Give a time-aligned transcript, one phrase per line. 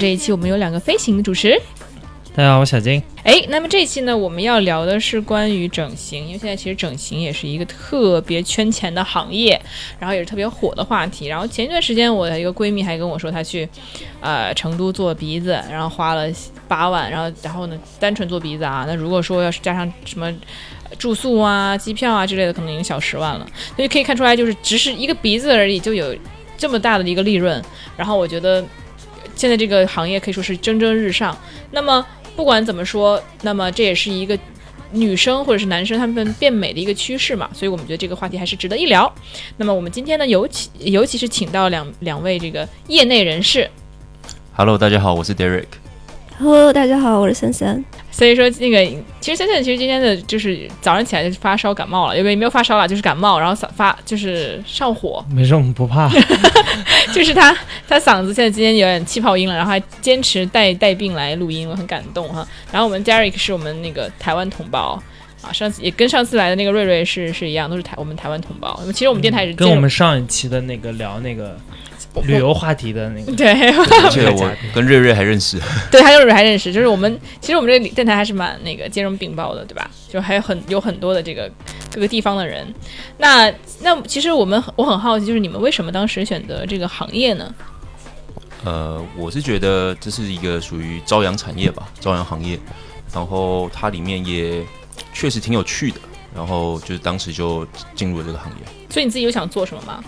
[0.00, 1.60] 这一期我们有两个飞行的主持。
[2.34, 3.02] 大家好，我小金。
[3.22, 9.60] 哎，那么这一期呢，我们要聊的是关于整形，因为现在其实整形也是一个特别圈钱的行业，
[9.98, 11.26] 然后也是特别火的话题。
[11.26, 13.68] 然后前一段时间，我的一个闺蜜还跟我说，她去
[14.22, 16.26] 呃成都做鼻子，然后花了
[16.66, 20.34] 八万，然后然后呢，单纯做鼻子啊，那如果说要是加上什么。
[20.98, 26.16] 住宿啊、机票啊之类的，可能已经小十万了，所以可以看出来，就是只是一个鼻子而已，就有
[26.58, 27.62] 这么大的一个利润。
[27.96, 28.64] 然后我觉得
[29.40, 31.34] 现在这个行业可以说是蒸蒸日上。
[31.70, 34.38] 那么不管怎么说，那么这也是一个
[34.92, 39.10] 女生或者是男生他们变美的一个趋势嘛，所以我们觉得这个话题还是值得一聊。
[39.56, 43.70] 那么我们今天呢，尤其尤其是请到两两位这个业内人士
[44.54, 45.64] ，Hello，大家好，我是 Derek。
[46.38, 47.82] Hello，大家好，我是森森。
[48.10, 48.84] 所以说那个
[49.20, 56.10] 其实现在其实今天的就是早上起来就发烧感冒了，因为没有发烧了，就是感冒，然后嗓发就是上火，没事，我们不怕。
[57.14, 57.56] 就是他
[57.88, 62.46] 他嗓子现在今天有点气泡音了，然后还坚持带带病来录音，我很感动哈。
[62.70, 65.02] 然后我们 Derek 是我们那个台湾同胞
[65.42, 68.78] 啊，上次也跟上次来的那个瑞瑞是是一样，都是台我们台湾同胞。
[68.92, 71.58] 其实我们电台也是跟兼我们上一期的那个聊那个
[72.24, 75.58] 旅游话题的那个， 对而且 我跟瑞瑞还认识，
[75.90, 79.90] 对，他就是还认识，就是我们其实我们这个电台还是蛮那个兼容并包的，对吧？
[80.08, 81.50] 就还有很有很多的这个
[81.94, 82.66] 各个地方的人。
[83.18, 87.54] 那那其实我们我很好奇，就是你们为什么当时选择这个行业呢？
[88.64, 92.58] 呃，我是觉得这是一个属于朝阳产业吧，朝阳行业，
[93.14, 94.62] 然后它里面也
[95.14, 96.00] 确实挺有趣的，
[96.34, 98.56] 然后就是当时就进入了这个行业。
[98.90, 100.04] 所以你自己有想做什么吗？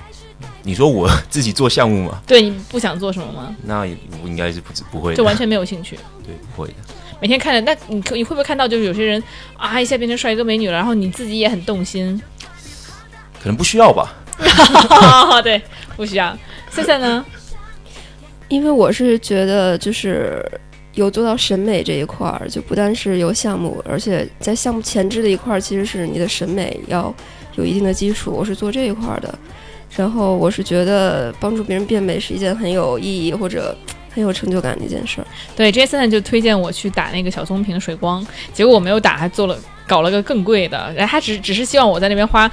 [0.63, 2.23] 你说我 自己做项目吗？
[2.27, 3.55] 对你不想做什么吗？
[3.65, 5.97] 那也我应该是不不会的，就完全没有兴趣。
[6.25, 6.75] 对不会的。
[7.21, 9.23] 每天看着，那你可你会不会看到，就是有些人
[9.57, 12.21] 啊一下变成帅哥美女了，然后你自己也很动心？
[13.41, 14.15] 可能不需要吧。
[15.43, 15.61] 对，
[15.97, 16.37] 不需要。
[16.71, 17.25] 现在呢？
[18.49, 20.45] 因为我是觉得就是
[20.95, 27.15] 有做到审美这一块儿，就不单是有项目，而且在项目前置的一块儿，其实是你的审美要
[27.55, 28.31] 有一定的基础。
[28.31, 29.39] 我是做这一块儿的，
[29.97, 33.77] 然后我是觉得帮助别人变美是一件很有意义或者
[34.15, 35.27] 很有成就感的一件事儿。
[35.55, 42.51] 对，Jason 就推荐我去打那个小棕瓶水光，结果我没有打，还做了搞了个更贵的，然后他只只是希望我在那边花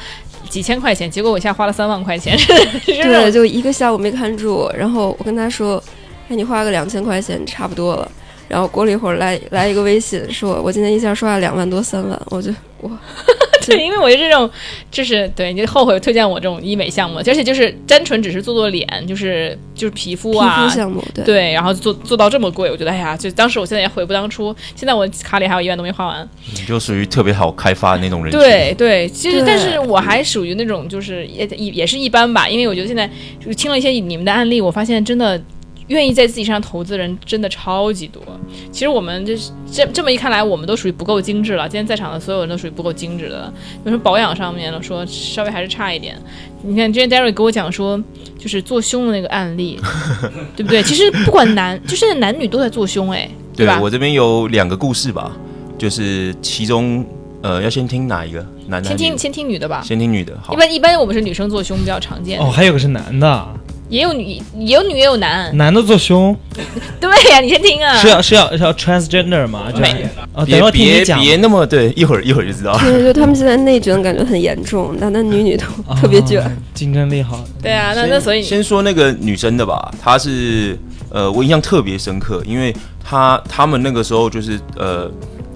[0.49, 2.37] 几千块钱，结果我一下花了三万块钱，
[2.85, 5.81] 对，就一个下午没看住，然后我跟他说
[6.27, 8.11] ：“哎，你花个两千块钱差不多了。”
[8.49, 12.51] 然后过了一会儿来来一个微信，说我今天一下刷了两万多三万，我就
[12.81, 12.89] 哇，
[13.69, 14.49] 对，因为我是这种，
[14.91, 21.23] 就是对你就后悔推荐我这种医美项目，而且就是单纯只是做做脸，就是就是皮肤啊皮啊肤，项目对。
[21.23, 26.29] 对，然后做做到这么贵，我觉得哎呀，就当时我现在也悔不当初，现在我卡里还有一万都没花完。
[26.53, 28.31] 你就属于特别好开发的那种人。
[28.31, 33.09] 对对，其实但是我还属于那种就是也也也是一般吧，因为我觉得现在
[33.39, 35.39] 就是听了一些你们的案例，我发现真的
[35.89, 38.21] 愿意在自己身上投资的人真的超级多。
[38.71, 41.69] 其实我们就是这这么一看来，我们都属于不够精致了。
[41.69, 43.51] 今天在场的所有人都属于不够精致的，
[43.83, 46.17] 比如说保养上面了，说稍微还是差一点。
[46.63, 48.01] 你看之前 Derry 给我讲说，
[48.37, 49.79] 就是做胸的那个案例，
[50.55, 50.81] 对不对？
[50.83, 53.29] 其实不管男， 就现在男女都在做胸，哎，
[53.65, 53.79] 吧？
[53.81, 55.35] 我这边有两个故事吧，
[55.77, 57.05] 就是其中
[57.41, 58.45] 呃，要先听哪一个？
[58.67, 58.89] 男的？
[58.89, 59.81] 先听先听女的吧。
[59.83, 60.37] 先听女的。
[60.43, 63.47] 好一，般一般我们是女生做胸比较常见，哦，还有个是男的，
[63.89, 65.55] 也有女也有女也有男。
[65.57, 66.35] 男的做胸
[67.01, 67.97] 对呀、你先听啊。
[67.97, 69.65] 是要是要是要 transgender 吗？
[69.71, 71.19] 就是没哦，等别会儿听你别讲。
[71.19, 72.77] 别那么对，一会儿一会儿就知道。
[72.77, 75.65] 对，就他们现在内卷感觉很严重，男男女女都
[75.95, 76.43] 特别卷。
[76.43, 77.43] 哦竞争力好。
[77.61, 80.77] 对啊，那那所以先说那个女生的吧，她是
[81.09, 85.11] 呃，我印象特别深刻，因为她他们那个时候就是呃，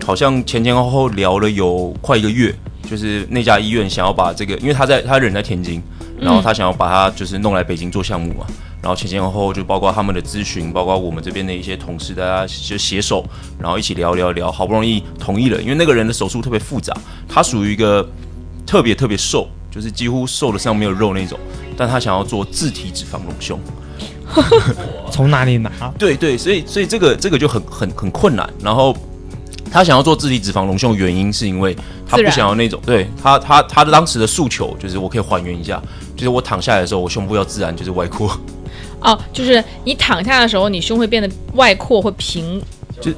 [0.06, 2.54] 好像前前后后聊了有快一个月，
[2.94, 5.82] 就是那家医院想要把这个，因为他在他人在天津，
[6.22, 8.46] 然后他想要把他就是弄来北京做项目嘛。
[8.84, 13.26] 然后前前后后就包括他们的咨询，包括我们这边的一些同事，大家就携手，
[13.58, 15.60] 然后一起聊聊聊，好不容易同意了。
[15.60, 16.96] 因为那个人的手术特别复杂，
[17.28, 18.08] 他属于一个
[18.64, 21.40] 特别特别瘦，就是几乎瘦的上没有肉那种，
[21.76, 23.60] 但他想要做自体脂肪隆胸。
[25.10, 25.72] 从哪里拿？
[25.98, 28.48] 对对，所以所以这个这个就很很很困难。
[28.62, 28.96] 然后
[29.74, 31.76] 他想要做自体脂肪隆胸，原因是因为
[32.08, 35.82] 他不想要那种，对他他他的当时的诉求就是我可以还原一下，
[36.16, 38.30] 就是我躺下来的时候，我胸部要自然就是外扩，
[39.02, 42.62] 哦，就是你躺下的时候，你胸会变得外扩或平。
[43.02, 43.12] 就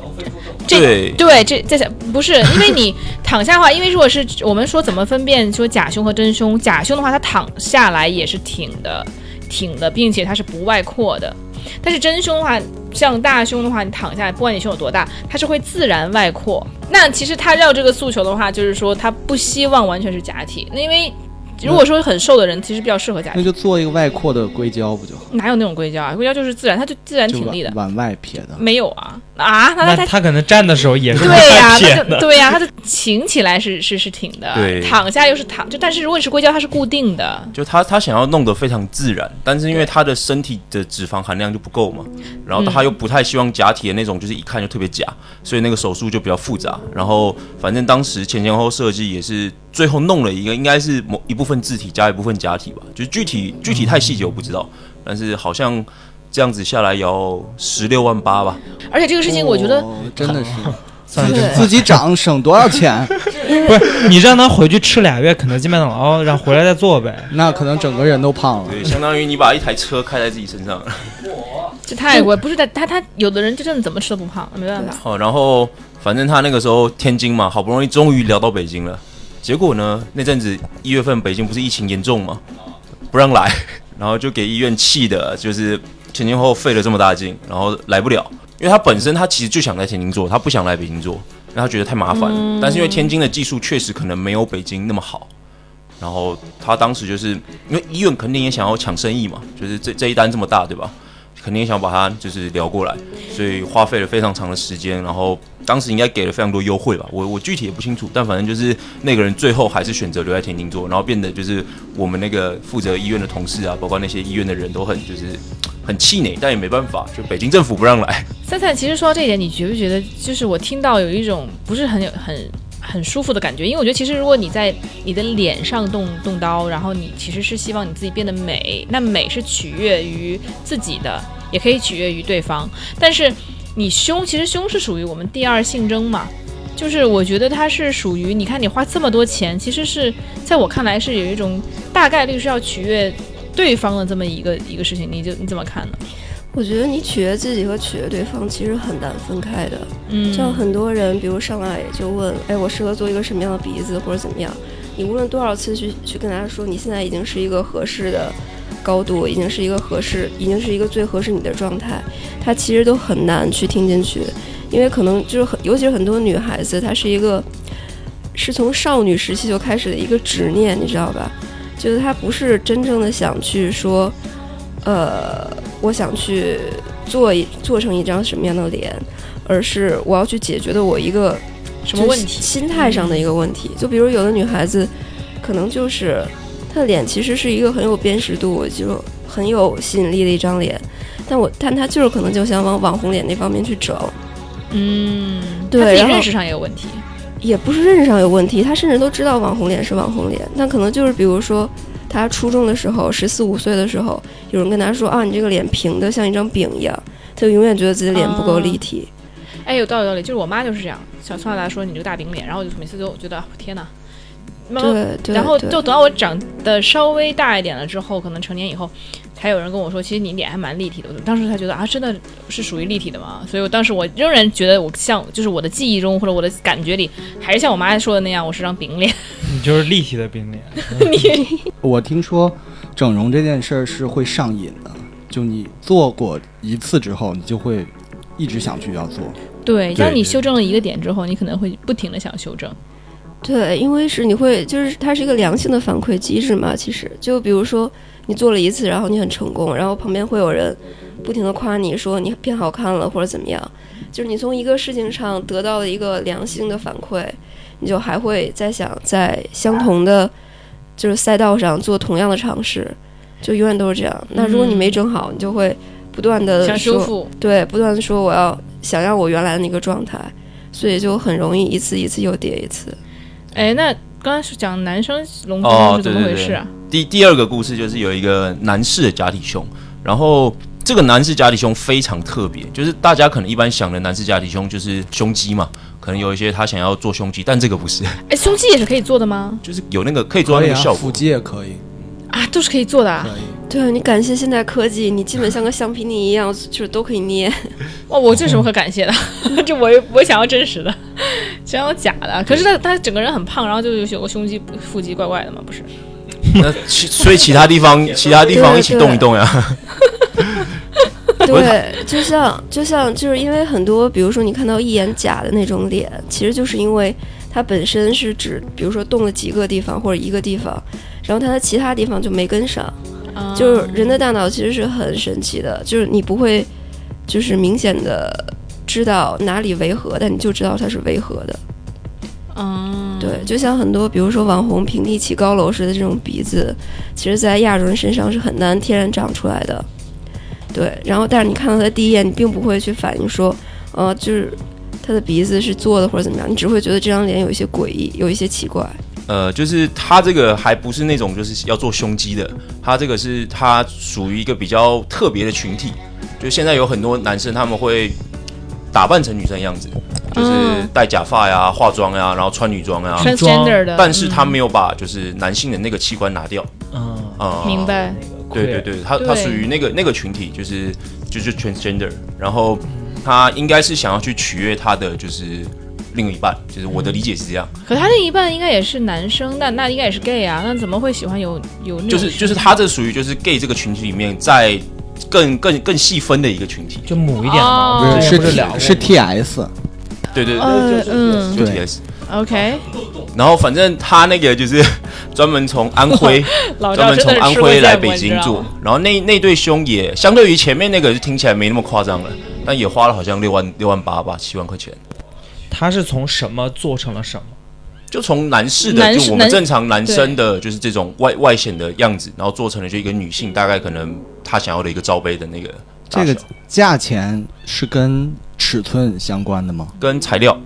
[0.65, 9.05] 这对对，这在想不是因为你躺下的话，因为如果是我们说怎么分辨说假胸和真胸，假胸的话，它躺下来也是挺的，
[9.49, 11.35] 挺的，并且它是不外扩的。
[11.81, 12.59] 但是真胸的话，
[12.93, 16.65] 像大胸的话，你躺下来，不管你胸有多大，它是会自然外扩。
[16.89, 21.11] 那其实他要这个诉求的话，就是说他不希望完全是假体，那因为
[21.63, 25.23] 如果说很瘦的人，其实比较适合假体，那就做一个外扩的硅胶不就好？
[25.31, 26.13] 哪有那种硅胶啊？
[26.13, 27.71] 硅胶就是自然，它就自然挺立的。
[27.75, 28.49] 往外撇的。
[28.59, 42.05] 没有啊啊，那那它他可能站的时候也是对呀、对呀、他就挺起来是是是挺的，对躺下又是躺，就但是如果你是硅胶，它是固定的，就他他想要弄得非常自然，但是因为他的身体的脂肪含量就不够嘛，
[42.45, 45.05] 然后他又不太希望假体的那种，就是一看就特别假，
[45.43, 46.79] 所以那个手术就比较复杂。
[46.93, 54.69] 然后反正当时前前后后设计也是最后弄了一个，应该是某一部分自体加一部分假体吧，就是具体具体太细节我不知道，
[55.03, 55.85] 但是好像
[56.35, 58.57] 这样子下来也要十六万八吧。
[58.91, 60.49] 而且这个事情我觉得哦真的是
[61.07, 67.15] 算对自己长省多少钱， 不是你让他回去吃俩月肯德基、麦当劳，然后回来再做呗。
[67.31, 68.69] 那可能整个人都胖了。
[68.69, 70.83] 对，相当于你把一台车开在自己身上。
[71.85, 74.93] 这太贵，不是在，他他有的人就真的怎么吃都不胖，没办法。
[75.03, 75.69] 哦，然后
[76.01, 78.99] 反正他那个时候天津嘛，好不容易终于聊到北京了，
[79.41, 82.37] 结果呢，那阵子一月份北京不是疫情严重嘛，
[83.09, 83.49] 不让来，
[83.97, 85.79] 然后就给医院气的，就是
[86.15, 88.25] 前前后后费了这么大劲，然后来不了，
[88.57, 91.15] 因为他本身他其实就想在天津做，他不想来北京做，
[91.49, 92.59] 因为他觉得太麻烦了。
[92.61, 95.27] 但是因为天津的技术确实可能没有北京那么好。
[95.99, 97.31] 然后他当时就是
[97.69, 100.89] 因为医院肯定也想要抢生意嘛，就是这这一单这么大，对吧？
[101.43, 102.95] 肯定想把它就是聊过来，
[103.29, 105.03] 所以花费了非常长的时间。
[105.03, 111.65] 然后当时应该给了非常多优惠吧，我我具体也不清楚，但反正就是那个人最后还是选择留在天津做，然后变得就是
[111.95, 115.37] 我们那个负责医院的同事啊，包括那些医院的人都很就是
[115.85, 118.25] 很气馁，但也没办法，就北京政府不让来。
[118.47, 123.65] 三菜，其实说到这一点，你觉不觉得就是我听到有一种不是很有很很舒服的感觉？
[123.65, 124.73] 因为我觉得其实如果你在
[125.03, 131.19] 你的脸上动动刀，然后你其实是希望你自己变得美，那美是取悦于自己的，
[131.51, 132.69] 也可以取悦于对方。
[132.99, 133.33] 但是
[133.75, 136.27] 你胸，其实胸是属于我们第二性征嘛。
[136.75, 140.13] 就是我觉得它是属于，你看你花这么多钱，其实是
[140.43, 141.61] 在我看来是有一种
[141.93, 143.13] 大概率是要取悦
[143.55, 145.97] 对方的这么一个一个事情，你就你怎么看呢？
[146.51, 149.77] 我觉得你取悦自己和取悦对方其实很难分开的。
[150.09, 154.49] 嗯，像很多人，比如上来就问，哎，我适合做一个什么样的鼻子或者怎么样？
[154.97, 158.31] 你无论多少次去去跟他说，你现在已经是一个合适的
[158.83, 162.03] 高度，已经是一个合适，已经是一个最合适你的状态，
[162.39, 164.21] 他其实都很难去听进去，
[164.69, 167.43] 因为可能就是很，尤其是很多女孩子，她是一个
[168.33, 171.31] 是从少女时期就开始的一个执念，你知道吧？
[171.77, 174.11] 就是她不是真正的想去说，
[174.83, 175.49] 呃，
[175.81, 176.59] 我想去
[177.05, 178.95] 做一做成一张什么样的脸，
[179.47, 181.37] 而是我要去解决的我一个
[181.83, 182.41] 什么问题？
[182.41, 183.71] 心态上的一个问题。
[183.77, 184.87] 就比如有的女孩子，
[185.41, 186.23] 可能就是
[186.75, 190.79] 她的脸其实是一个很有辨识度，就很有吸引力的一张脸，
[191.29, 193.97] 但我但他就是可能就想往网红脸那方面去整，
[194.71, 195.41] 嗯，
[195.71, 196.89] 对认识上也有问题。
[197.39, 201.69] 也不是认识上有问题，他甚至都知道网红脸是网红脸，但可能就是比如说。
[202.07, 207.03] 他初中的时候，十四五岁的时候，有人跟他说啊，你这个脸平的像一张饼一样，
[207.35, 209.05] 他就永远觉得自己的脸不够立体。
[209.65, 213.85] 哎，有道理，有道理，就是我妈就是这样，小从小来说你这个大饼脸，然后我就每次都觉得啊天哪，
[214.69, 218.89] 然后对对，然后就等到我长得稍微大一点了之后，可能成年以后，
[219.33, 221.09] 才有人跟我说，其实你脸还蛮立体的。
[221.13, 222.15] 我当时才觉得啊，真的
[222.49, 223.45] 是属于立体的吗？
[223.47, 229.13] 所以我当时我仍然觉得我像，就是我的记忆中或者我的感觉里，还是像我妈说的那样，我是张饼脸。
[229.53, 230.63] 你就是立体的饼脸，
[231.11, 232.51] 你我听说
[232.95, 234.91] 整容这件事儿是会上瘾的，
[235.29, 237.85] 就你做过一次之后，你就会
[238.35, 239.23] 一直想去要做。
[239.63, 242.73] 对当你修正了一个点之后，你可能会不停的想修正。
[243.45, 246.75] 对，因为是你会，就是它是一个良性的反馈机制嘛。
[246.75, 247.89] 其实，就比如说
[248.25, 250.75] 你做了一次，然后你很成功，然后旁边会有人
[251.23, 253.71] 不停的夸你说你变好看了或者怎么样，
[254.11, 257.23] 就是你从一个事情上得到了一个良性的反馈，
[257.81, 260.27] 你就还会再想在相同的
[260.97, 262.89] 就是赛道上做同样的尝试，
[263.43, 264.27] 就永远都是这样。
[264.29, 265.77] 那如果你没整好，你就会
[266.11, 270.19] 不断的想修复，对，不断的说我要想要我原来的那个状态，
[270.71, 272.91] 所以就很容易一次一次又跌一次。
[273.55, 276.67] 哎，那刚才是讲男生隆哦胸是怎么回事啊？
[276.89, 279.65] 第第二个故事就是有一个男士的假体胸，
[280.03, 285.69] 然后这个男士假体胸非常特别，就是大家可能一般想的男士假体胸就是胸肌嘛，
[286.01, 289.57] 可能有一些他想要做胸肌，但这个不是，哎，胸肌也是可以做的吗？
[289.63, 291.11] 就是有那个可以做那个效果腹。
[291.11, 291.77] 肌也可以，
[292.35, 293.25] 啊，都是可以做的。
[293.69, 297.51] 对你感谢现代科技，你基本像个橡皮泥一样， 就是都可以捏。
[298.09, 299.13] 哦，我这有什么可感谢的？
[299.65, 300.93] 这我我想要真实的，
[301.63, 302.43] 想要假的。
[302.43, 305.81] 可是他他整个人很胖，然后就有有个胸肌腹肌怪怪的嘛，不是？
[306.55, 309.77] 那其所以其他地方其他地方一起动一动呀。
[311.39, 317.15] 对，就像就像就是因为很多，比如说你看到一眼假的那种脸，其实就是因为
[317.55, 320.73] 它本身是指，比如说动了几个地方或者一个地方，
[321.23, 322.83] 然后它的其他地方就没跟上。
[323.33, 326.65] 啊就是人的大脑其实是很神奇的，就是你不会
[327.25, 328.53] 就是明显的
[328.85, 331.59] 知道哪里违和，但你就知道它是违和的。
[332.57, 336.75] 嗯，对，就像很多比如说网红平地起高楼似的这种鼻子，
[337.15, 339.85] 其实在亚洲人身上是很难天然长出来的。
[340.73, 343.55] 对，然后但是你看到它第一眼，你并不会去反应说，
[343.93, 344.51] 呃，就是
[345.05, 348.83] 他的鼻子是做的或者怎么样，你只会觉得这张脸有一些诡异，有一些奇怪。
[349.27, 352.49] 呃，就是他这个还不是那种就是要做胸肌的，
[352.81, 355.91] 他这个是他属于一个比较特别的群体。
[356.39, 358.11] 就现在有很多男生他们会
[358.91, 359.89] 打扮成女生样子，
[360.33, 368.13] 就是嗯戴假发呀、化妆呀，然后穿女装呀，transgender 的，但是他嗯没有把就是男性的那个器官拿掉嗯，啊、明白。
[368.53, 370.93] 对对对，他他属于那个那个群体，就是
[371.29, 372.77] 就是 transgender，然后
[373.25, 375.65] 他应该是想要去取悦他的就是
[376.13, 384.79] 另一半，就是我的理解是这样，可他另一半应该也是男生，那那应该也是 gay 啊，那怎么会喜欢有有那就是就是他这属于就是 gay 这个群体里面在
[385.29, 388.05] 更更更细分的一个群体，就母一点的嘛，哦。
[388.05, 389.67] 我们之是前不是聊过是 TS，
[390.33, 391.57] 对对对，呃嗯。
[391.57, 391.97] 就对 TS。
[392.31, 392.73] ，OK，
[393.37, 394.83] 然后反正他那个就是
[395.35, 396.43] 专门从安徽
[396.79, 402.29] 专门从安徽来北京做，然后那那对胸也相对于前面那个就听起来没那么夸张了，
[402.65, 404.93] 但也花了好像六万六万八吧，七万块钱。
[405.69, 407.43] 他是从什么做成了什么？
[408.09, 415.73] 就从男士的，就我们正常男生的，就是这种外外显的样子，然后做成了就一个女性大概可能她想要的一个罩杯的那个
[416.09, 416.35] 这个
[416.67, 419.87] 价钱是跟尺寸相关的吗？
[419.99, 420.57] 跟材料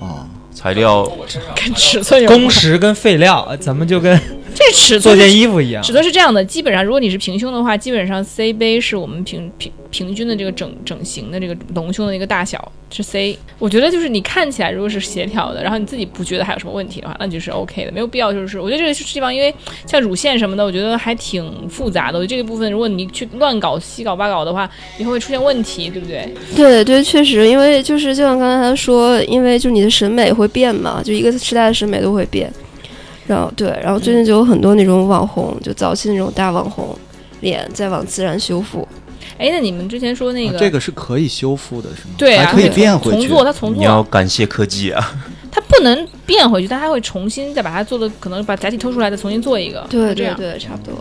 [0.00, 1.04] 哦，材料
[1.54, 4.20] 跟尺寸有关工时跟废料，咱们就跟
[4.66, 5.92] 这尺做件衣服一样尺。
[5.92, 13.38] 寸是这样的，基本上如果你是平胸的话，基本上 C 杯是我们平平平均的这个整整形的这个隆胸的一个大小是 C。
[13.58, 19.54] 我觉得就是你看起来如果是协调的，然后你自己不觉得还有什么问题的话，那就是 OK 的，没有必要就是我觉得这个地方因为
[19.86, 22.18] 像乳腺什么的，我觉得还挺复杂的。
[22.18, 24.68] 我觉得这个部分如果你去乱搞西搞八搞的话，
[24.98, 26.28] 以后会出现问题，对不对？
[26.54, 32.52] 对对，确实，因为就是就像刚才他说，因为就你的审美会变嘛，就一个时代的审美都会变。
[33.26, 36.96] 然后对，然后最近就有很多那种网红，就早期那种大网红
[37.40, 38.86] 脸在往自然修复。
[39.38, 42.14] 哎，那你们之前说那个、啊这个是可以修复的，是吗？
[42.16, 43.26] 对啊，还可以变回去。
[43.26, 45.14] 重做，它重你要，感谢科技啊，
[45.50, 49.84] 它不能变回去，但它会重新再把它做的，可能把假体偷出来，再重新做一个。
[49.90, 50.34] 对这样。
[50.36, 50.96] 对对，差不多。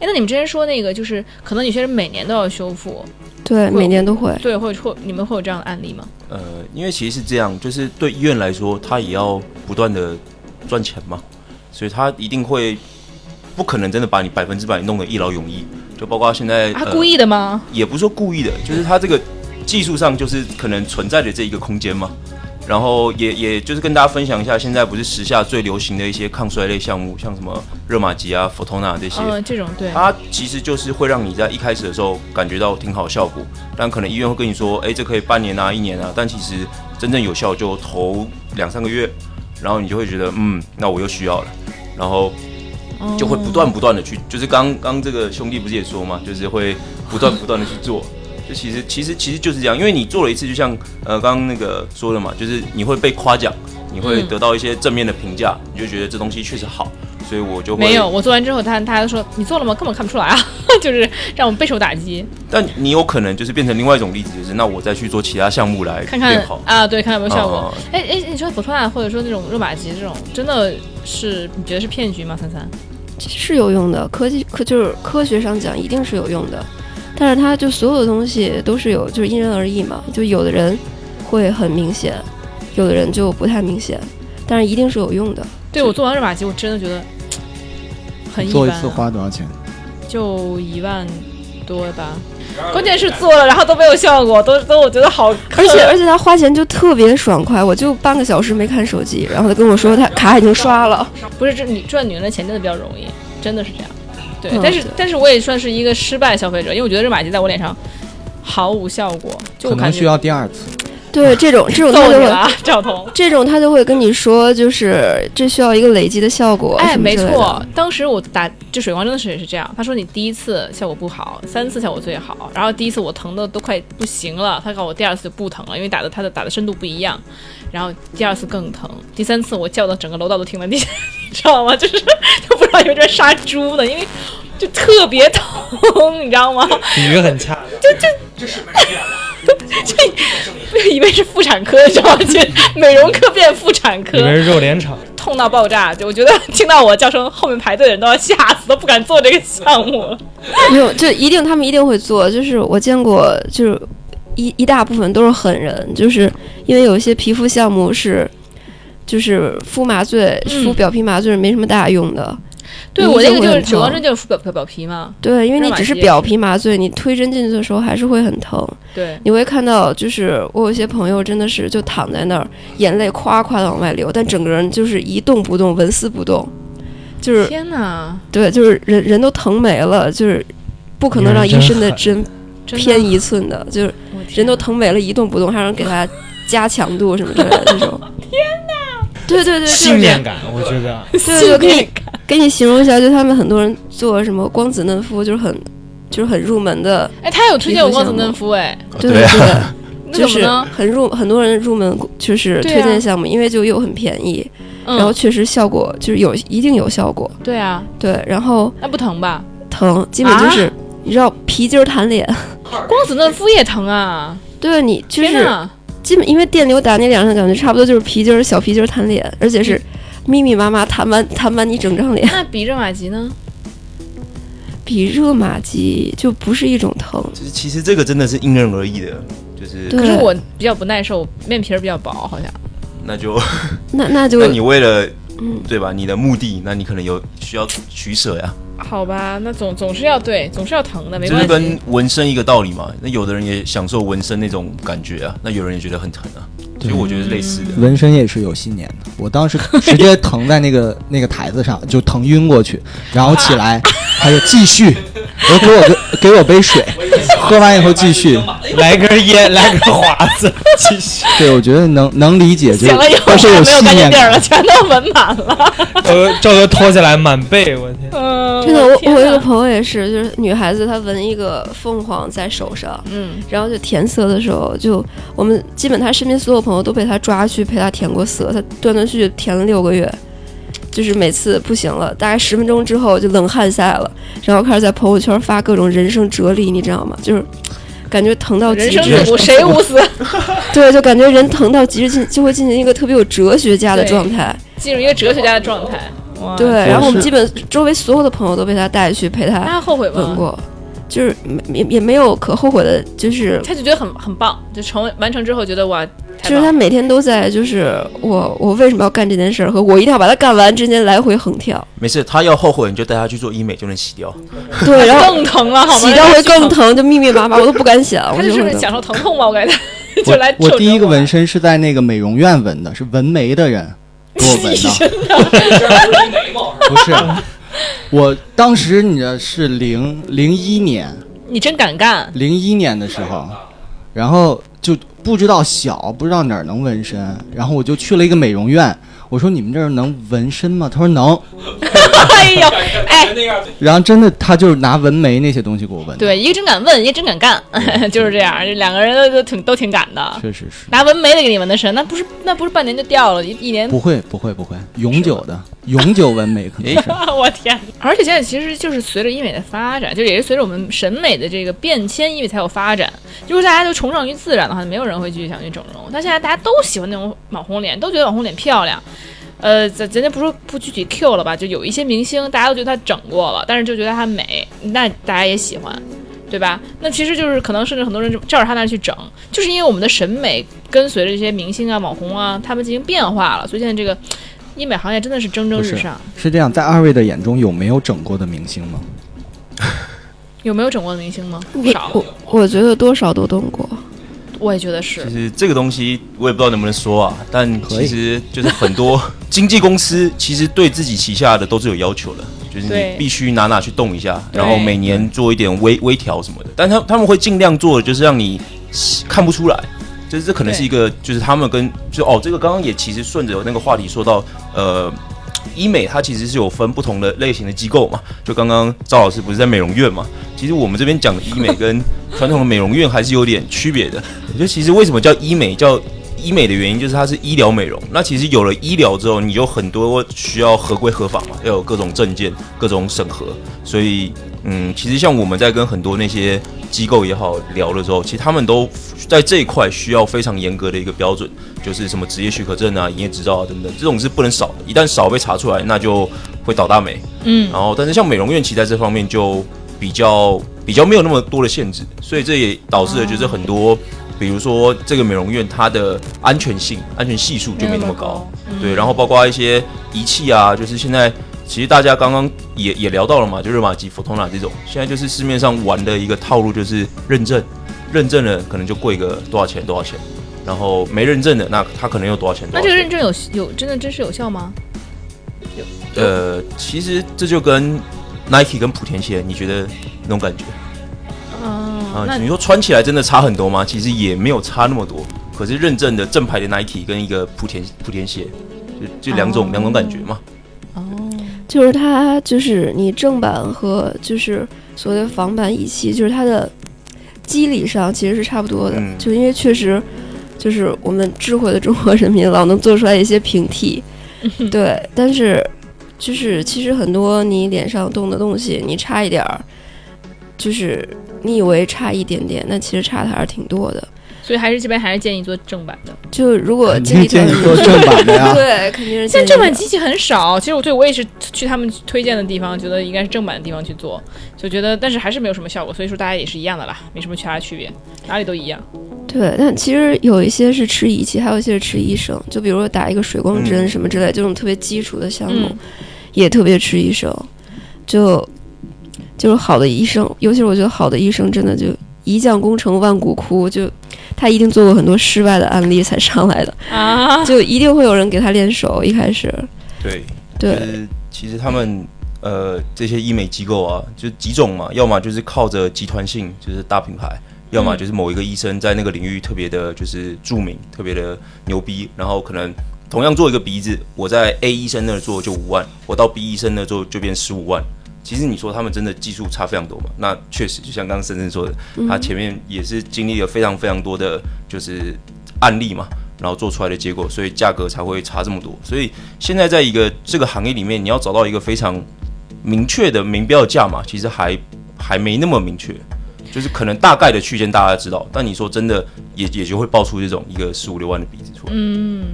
[0.00, 3.04] 哎，那你们之前说那个，就是可能有些人每年都要修复，
[3.44, 4.34] 对，每年都会。
[4.42, 6.04] 对，会会你们会有这样的案例吗？
[6.28, 6.40] 呃，
[6.74, 10.16] 因为其实是这样，就是对医院来说，他也要不断的
[10.68, 11.22] 赚钱嘛，
[11.78, 12.76] 所以他一定会
[13.54, 15.64] 不可能真的把你百分之百弄得一劳永逸，
[15.96, 17.62] 就包括现在呃他故意的吗？
[17.72, 19.20] 也不是说故意的，就是他这个
[19.64, 22.10] 技术上就是可能存在的这一个空间嘛。
[22.66, 33.40] 然后也也就是跟大家分享一下，现在不是时下最流行的一些抗衰类项目，像什么热玛吉啊、佛托纳这些，嗯，这种对，它其实就是会让你在一开始的时候感觉到挺好效果，
[33.76, 36.66] 但可能医院会跟你说，哎，这可以半年啊、一年啊，但其实
[36.98, 39.08] 真正有效就头两三个月，
[39.62, 41.48] 然后你就会觉得，嗯，那我又需要了，
[41.96, 42.32] 然后
[43.18, 46.76] 就会不断不断的去，就是刚刚这个兄弟不是也说嘛，就是会
[47.10, 48.04] 不断不断的去做。
[48.48, 53.52] 就其实其实其实就是这样，因为你做了一次，就像呃刚刚那个说的嘛，就是你会被夸奖，
[53.92, 54.28] 你会嗯。
[54.28, 56.90] 得到一些正面的评价，你就觉得这东西确实好，
[57.28, 58.08] 所以我就会没有。
[58.08, 59.74] 我做完之后，他他说你做了吗？
[59.74, 60.38] 根本看不出来啊，
[60.80, 61.00] 就是
[61.36, 62.24] 让我们备受打击。
[62.50, 66.42] 但你有可能就是变成另外一种例子，就是那我再去做其他项目来看看。
[66.64, 67.74] 啊，对，看看有没有效果哦。
[67.92, 70.72] 哎哎、你说佛托纳或者说那种热玛吉这种，真的
[71.04, 72.36] 是你觉得是骗局吗？
[72.40, 72.66] 三三？
[73.18, 76.64] 是有用的，科技科就是科学上讲一定是有用的，
[77.16, 80.02] 但是它就所有的东西都是有，就是因人而异嘛。
[80.12, 80.78] 就有的人
[81.24, 82.14] 会很明显，
[82.76, 84.00] 有的人就不太明显，
[84.46, 85.44] 但是一定是有用的。
[85.72, 87.02] 对我做完热玛吉，我真的觉得
[88.38, 89.46] 很一般、做一次啊，花多少钱？
[90.08, 91.06] 就一万
[91.66, 92.16] 多吧。
[92.72, 101.06] 关键是做了，然后都没有效果，都都我觉得好，而且而且他花钱就特别爽快，我就半个小时没看手机，然后他跟我说他卡已经刷了。
[101.38, 103.06] 不是这你赚女人的钱真的比较容易，
[103.40, 103.90] 真的是这样。
[104.40, 107.76] 对，嗯但是但是我也算是一个失败消费者，因为我觉得热玛吉在我脸上
[108.42, 110.64] 毫无效果，就可能需要第二次。
[111.12, 113.06] 对这种这种他就会赵彤。
[113.14, 119.68] 这种他就会跟你说，就是这需要一个累积的效果，哎，没错，，当时我打这水光针的时候也是这样。
[119.76, 122.50] 他说你第一次效果不好，三次效果最好。
[122.54, 127.20] 然后第一次我疼的都快不行了，他告诉我第二次就不疼了，因为打的他的打的深度不一样。
[127.70, 130.76] 然后第二次更疼，第三次我叫的整个楼道都听了地，
[131.28, 131.76] 你知道吗？
[131.76, 132.00] 就是
[132.48, 134.06] 都不知道有点杀猪呢，因为
[134.58, 135.44] 就特别疼，
[136.24, 136.68] 你知道吗？
[136.94, 137.64] 比喻很恰当。
[138.36, 138.46] 就
[140.92, 142.24] 以为是妇产科，你知道吗？
[142.24, 142.40] 就
[142.80, 145.94] 美容科变妇产科以，为是肉联厂，痛到爆炸。
[145.94, 150.18] 就我觉得听到我叫声，后面排队的人都要吓死，都不敢做这个项目了。
[150.70, 152.30] 没有，就一定他们一定会做。
[152.30, 153.80] 就是我见过，就是
[154.34, 156.30] 一一大部分都是狠人，就是
[156.66, 158.28] 因为有一些皮肤项目是，
[159.06, 162.36] 就是敷麻醉、嗯敷表皮麻醉是没什么大用的。
[162.92, 165.14] 对我那个就是一定会很疼水光针，就是敷表表表皮嘛。
[165.20, 168.66] 对，因为你只是表皮麻醉，你推针进去的时候还是会很疼。
[168.94, 172.48] 对，你会看到，就是我有些朋友真的是就躺在那儿，
[172.78, 176.46] 眼泪夸夸的往外流，但整个人就是一动不动，纹丝不动，
[177.20, 180.44] 就是天哪，对，就是人人都疼没了，就是
[180.98, 182.24] 不可能让医生的针
[182.66, 183.94] 偏一寸的，就是
[184.34, 186.08] 人都疼没了，一动不动，还让给他
[186.48, 188.00] 加强度什么之类的这种。
[188.30, 188.67] 天哪！
[189.28, 189.66] 对对对。
[189.66, 191.00] 信念感，我觉得。
[191.12, 191.88] 对对，给你
[192.26, 195.54] 给你形容一下，就他们很多人做什么光子嫩肤，就是很
[196.10, 199.22] 就是很入门的，哎，他有推荐我光子嫩肤，哎，对对。
[199.22, 199.74] 啊
[200.10, 200.66] 对， 那就是怎么呢？
[200.74, 204.50] 很入很多人入门就是推荐项目，因为就又很便宜，
[204.86, 209.44] 然后嗯，确实效果就是有一定有效果，对啊，对，然后那不疼吧？
[209.68, 210.72] 疼基本就是、
[211.04, 212.26] 你知道皮筋儿弹脸，
[212.64, 214.34] 光子嫩肤也疼啊！
[214.58, 215.46] 对你就是
[216.08, 219.78] 基本因为电流打你脸上，感觉差不多就是皮筋儿小皮筋儿弹脸，而且是
[220.24, 223.30] 密密麻麻弹完弹完你整张脸，那比热玛吉呢？
[224.86, 229.22] 比热玛吉就不是一种疼，就是其实这个真的是因人而异的，
[229.54, 232.50] 就是可是我比较不耐受，面皮儿比较薄，好像。
[233.04, 233.38] 那就
[233.92, 235.06] 那那就 那你为了
[235.38, 235.92] 嗯对吧？
[235.92, 241.78] 你的目的，那你可能有需要取舍呀，好吧，那总总是要对，总是要疼的，没就是跟。
[241.86, 242.90] 纹身一个道理嘛。
[243.00, 246.46] 那有的人也享受纹身那种感觉啊，那有人也觉得很疼啊，
[246.80, 247.68] 其实我觉得是类似的。
[247.78, 249.10] 纹身也是有信念的。
[249.16, 252.80] 我当时直接 疼在那个那个台子上，就疼晕过去，
[253.12, 253.80] 然后起来，
[254.18, 254.96] 还有继续，
[255.50, 256.84] 我说给我个给我杯水，
[257.38, 258.38] 喝完以后继续。
[258.76, 261.24] 来根烟，来根华子，继续。
[261.38, 265.74] 对，我觉得能能理解，就是醒了以后都是有没有信念干净地儿了，全都纹满了。
[266.04, 268.10] 呃，赵哥脱下来满背，我天！
[268.12, 275.04] 嗯，真的，我我有一个朋友也是，就是女孩子，她纹一个凤凰在手上，嗯，然后就填色的时候，就
[275.34, 280.12] 我们基本她身边所有朋友都被她抓去陪她填过色，她断断续续填了六个月，
[280.90, 284.10] 就是每次不行了，大概十分钟之后就冷汗下来了，
[284.44, 287.16] 然后开始在朋友圈发各种人生哲理，你知道吗？
[287.22, 287.44] 就是
[288.08, 290.00] 感觉疼到极人生致自，古谁无死，
[290.72, 295.98] 对，就感觉人疼到极致进就会进行一个特别有哲学家的状态，进入一个哲学家的状态。
[296.56, 300.14] 对，然后我们基本周围所有的朋友都被他带去陪他后悔吗？
[300.16, 300.58] 纹过。
[301.08, 306.04] 就是没也也没有可后悔的，就是他就觉得很很棒，就成完成之后觉得哇，
[306.40, 311.84] 太就是他每天都在，就是我我为什么要干这件事儿和我一定要把它干完之间来回横跳。
[311.98, 314.32] 没事，他要后悔，你就带他去做医美就能洗掉。
[314.84, 315.94] 对，然后更疼了，好吗？
[315.98, 316.94] 洗掉会更疼。
[316.94, 318.36] 就密密麻麻，我都不敢想。
[318.36, 319.74] 他就是享受疼痛吧，我感觉，
[320.22, 323.90] 就来我我第一个纹身，身是在那个美容院纹的，是纹眉的人
[324.34, 324.70] 给我纹的。
[326.88, 327.12] 不是，
[328.10, 331.14] 我当时你知道是零零一年，
[331.48, 333.48] 你真敢干，零一年的时候，
[334.14, 338.96] 然后就不知道小，不知道哪儿能纹身，然后我就去了一个美容院，
[339.28, 340.88] 我说你们这儿能纹身吗？
[340.88, 341.38] 他说能，
[342.28, 342.68] 哎呦，
[343.06, 343.28] 哎，
[343.78, 347.62] 然后真的他就是拿纹眉那些东西给我纹，对，一个真敢问，一个真敢干，
[348.10, 350.36] 就是这样，这两个人都都挺都挺敢的。
[350.40, 350.88] 确实是。
[350.90, 353.88] 拿纹眉的给你纹的深，那不是那不是半年就掉了，一一年。
[353.88, 357.10] 不会不会不会，永久的永久纹眉可能是。
[357.32, 357.78] 我天！
[357.98, 363.12] 而且现在其实就是随着医美的发展，就也是随着我们审美的这个变迁，医美才有发展。
[363.46, 366.02] 如果大家都崇尚于自然的话，没有人会继续想去整容。
[366.12, 369.02] 但现在大家都喜欢那种网红脸，都觉得网红脸漂亮。
[369.60, 375.92] 呃，咱咱就不说不具体 Q 了吧，就有一些明星，大家都觉得她整过了，但是就觉得她美，那大家也喜欢，
[376.48, 376.80] 对吧？
[377.00, 379.14] 那其实就是可能甚至很多人就照着她那去整，
[379.50, 384.16] 就是因为我们的审美跟随着这些明星啊、网红啊，他们进行变化了，所以现在这个
[384.76, 386.20] 医美行业真的是蒸蒸日上。
[386.36, 389.00] 是这样，在二位的眼中有没有整过的明星吗？
[390.62, 391.60] 有没有整过的明星吗？
[391.72, 393.88] 不少，我我觉得多少都动过。
[394.58, 395.30] 我也觉得是其。
[395.30, 406.70] 实这个东西我也不知道能不能说啊，但其实就是很多 经纪公司其实对自己旗下的都是有要求的，就是你必须哪哪去动一下，然后每年做一点微微调什么的。
[406.76, 408.60] 但他他们会尽量做的就是让你
[409.28, 409.84] 看不出来，
[410.28, 414.44] 就是这可能是一个，就是他们跟就哦，这个刚刚也其实顺着那个话题说到，
[414.74, 415.12] 呃，
[415.74, 418.20] 医美它其实是有分不同的类型的机构嘛。
[418.44, 420.26] 就刚刚赵老师不是在美容院嘛？
[420.56, 422.02] 其实我们这边讲的医美跟
[422.36, 424.22] 传统的美容院还是有点区别的。
[424.48, 426.00] 我觉得其实为什么叫医美叫
[426.40, 428.00] 医美的原因，就是它是医疗美容。
[428.12, 433.46] 那其实有了医疗之后，你有很多需要合规合法嘛，要有各种证件、各种审核。
[433.82, 436.60] 所以，嗯，其实像我们在跟很多那些
[436.92, 438.88] 机构也好聊的时候，其实他们都
[439.26, 441.50] 在这一块需要非常严格的一个标准，
[441.84, 444.74] 就是什么职业许可证啊、营业执照啊等等，这种是不能少的。
[444.86, 446.30] 一旦少被查出来，那就
[446.64, 447.20] 会倒大霉。
[447.42, 449.64] 嗯，然后，但是像美容院，其实在这方面就
[449.98, 453.96] 比较比较没有那么多的限制，所以这也导致了就是很多，
[454.38, 458.48] 比如说这个美容院它的安全性、安全系数就没那么高。
[458.70, 459.82] 嗯对，然后包括一些
[460.12, 461.32] 仪器啊，就是现在
[461.66, 467.62] 其实大家刚刚也也聊到了嘛，就热玛吉、佛通纳这种，现在就是市面上玩的一个套路，就是认证，
[468.12, 470.18] 认证了可能就贵个多少钱多少钱，
[470.64, 472.88] 然后没认证的那它可能又多少钱多少钱。
[472.88, 473.20] 那这个认证
[473.54, 474.72] 有有真的真实有效吗？
[475.76, 475.84] 有
[476.22, 477.98] 呃，其实这就跟
[478.50, 479.86] Nike 跟莆田鞋，你觉得
[480.22, 480.64] 那种感觉
[481.62, 481.68] 啊
[482.14, 482.24] 啊？
[482.26, 483.84] 那你说穿起来真的差很多吗？
[483.84, 485.24] 其实也没有差那么多。
[485.56, 488.46] 可是认证的正牌的 Nike 跟一个莆田莆田鞋，
[489.20, 490.38] 就就两种、哦两种感觉嘛。
[490.94, 491.02] 哦，
[491.66, 496.70] 就是它就是你正版和就是所谓的仿版一起，就是它的
[497.44, 500.00] 机理上其实是差不多的，嗯就因为确实
[500.56, 504.00] 就是我们智慧的中国人民老能做出来一些平替，
[504.70, 505.64] 对，但是
[506.18, 509.64] 就是其实很多你脸上动的东西，你差一点儿，
[510.56, 511.08] 就是
[511.42, 514.08] 你以为差一点点，那其实差的还是挺多的。
[514.48, 516.16] 所以还是这边还是建议做正版的。
[516.30, 518.50] 就如果建议条件做正版的呀。
[518.56, 524.22] 对，肯定是现在正版机器很少，其实我对我也是去他们推荐的地方，觉得应该是正版的地方去做，
[524.56, 527.92] 就觉得但是还是没有什么效果，所以说大家也是一样的啦，没什么其他区别，
[528.26, 528.82] 哪里都一样。
[529.26, 532.42] 对，但其实有一些是吃仪器，还有一些是吃医生。
[532.48, 535.78] 就比如说打一个水光针嗯什么之类，这种特别基础的项目，嗯
[536.32, 537.30] 也特别吃医生。
[538.06, 538.48] 就
[539.36, 541.86] 就是好的医生，尤其是我觉得好的医生真的就
[542.28, 543.90] 一将功成万骨枯，就
[544.36, 549.02] 他一定做过很多失败的案例才上来的，啊，就一定会有人给他练手。
[549.02, 549.52] 一开始，
[550.02, 550.22] 对，
[550.58, 552.06] 对就是其实他们
[552.42, 557.26] 呃这些医美机构啊，就几种嘛，要么就是靠着集团性，就是大品牌。
[557.70, 562.72] 要么就是某一个医生在那个领域特别的，就是著名，特别的牛逼，然后可能
[563.10, 567.84] 同样做一个鼻子，我在 A 医生那儿做就五万，我到 B 医生那儿做就变十五万。
[568.28, 570.10] 其实你说他们真的技术差非常多嘛？
[570.18, 571.72] 那确实，就像刚刚深深说的，
[572.06, 574.38] 他前面也是经历了非常非常多的
[574.68, 575.18] 就是
[575.60, 576.06] 案例嘛，
[576.38, 578.78] 然后做出来的结果，所以价格才会差这么多。
[578.84, 579.10] 所以
[579.40, 581.98] 现在在一个这个行业里面，你要找到一个非常
[582.62, 584.54] 明确的明标价码，其实还
[584.98, 585.94] 还没那么明确。
[586.52, 591.52] 就是可能大概的区间大家知道，但你说真的也也就会爆出这种一个十五六万的鼻子。
[591.70, 592.26] 嗯，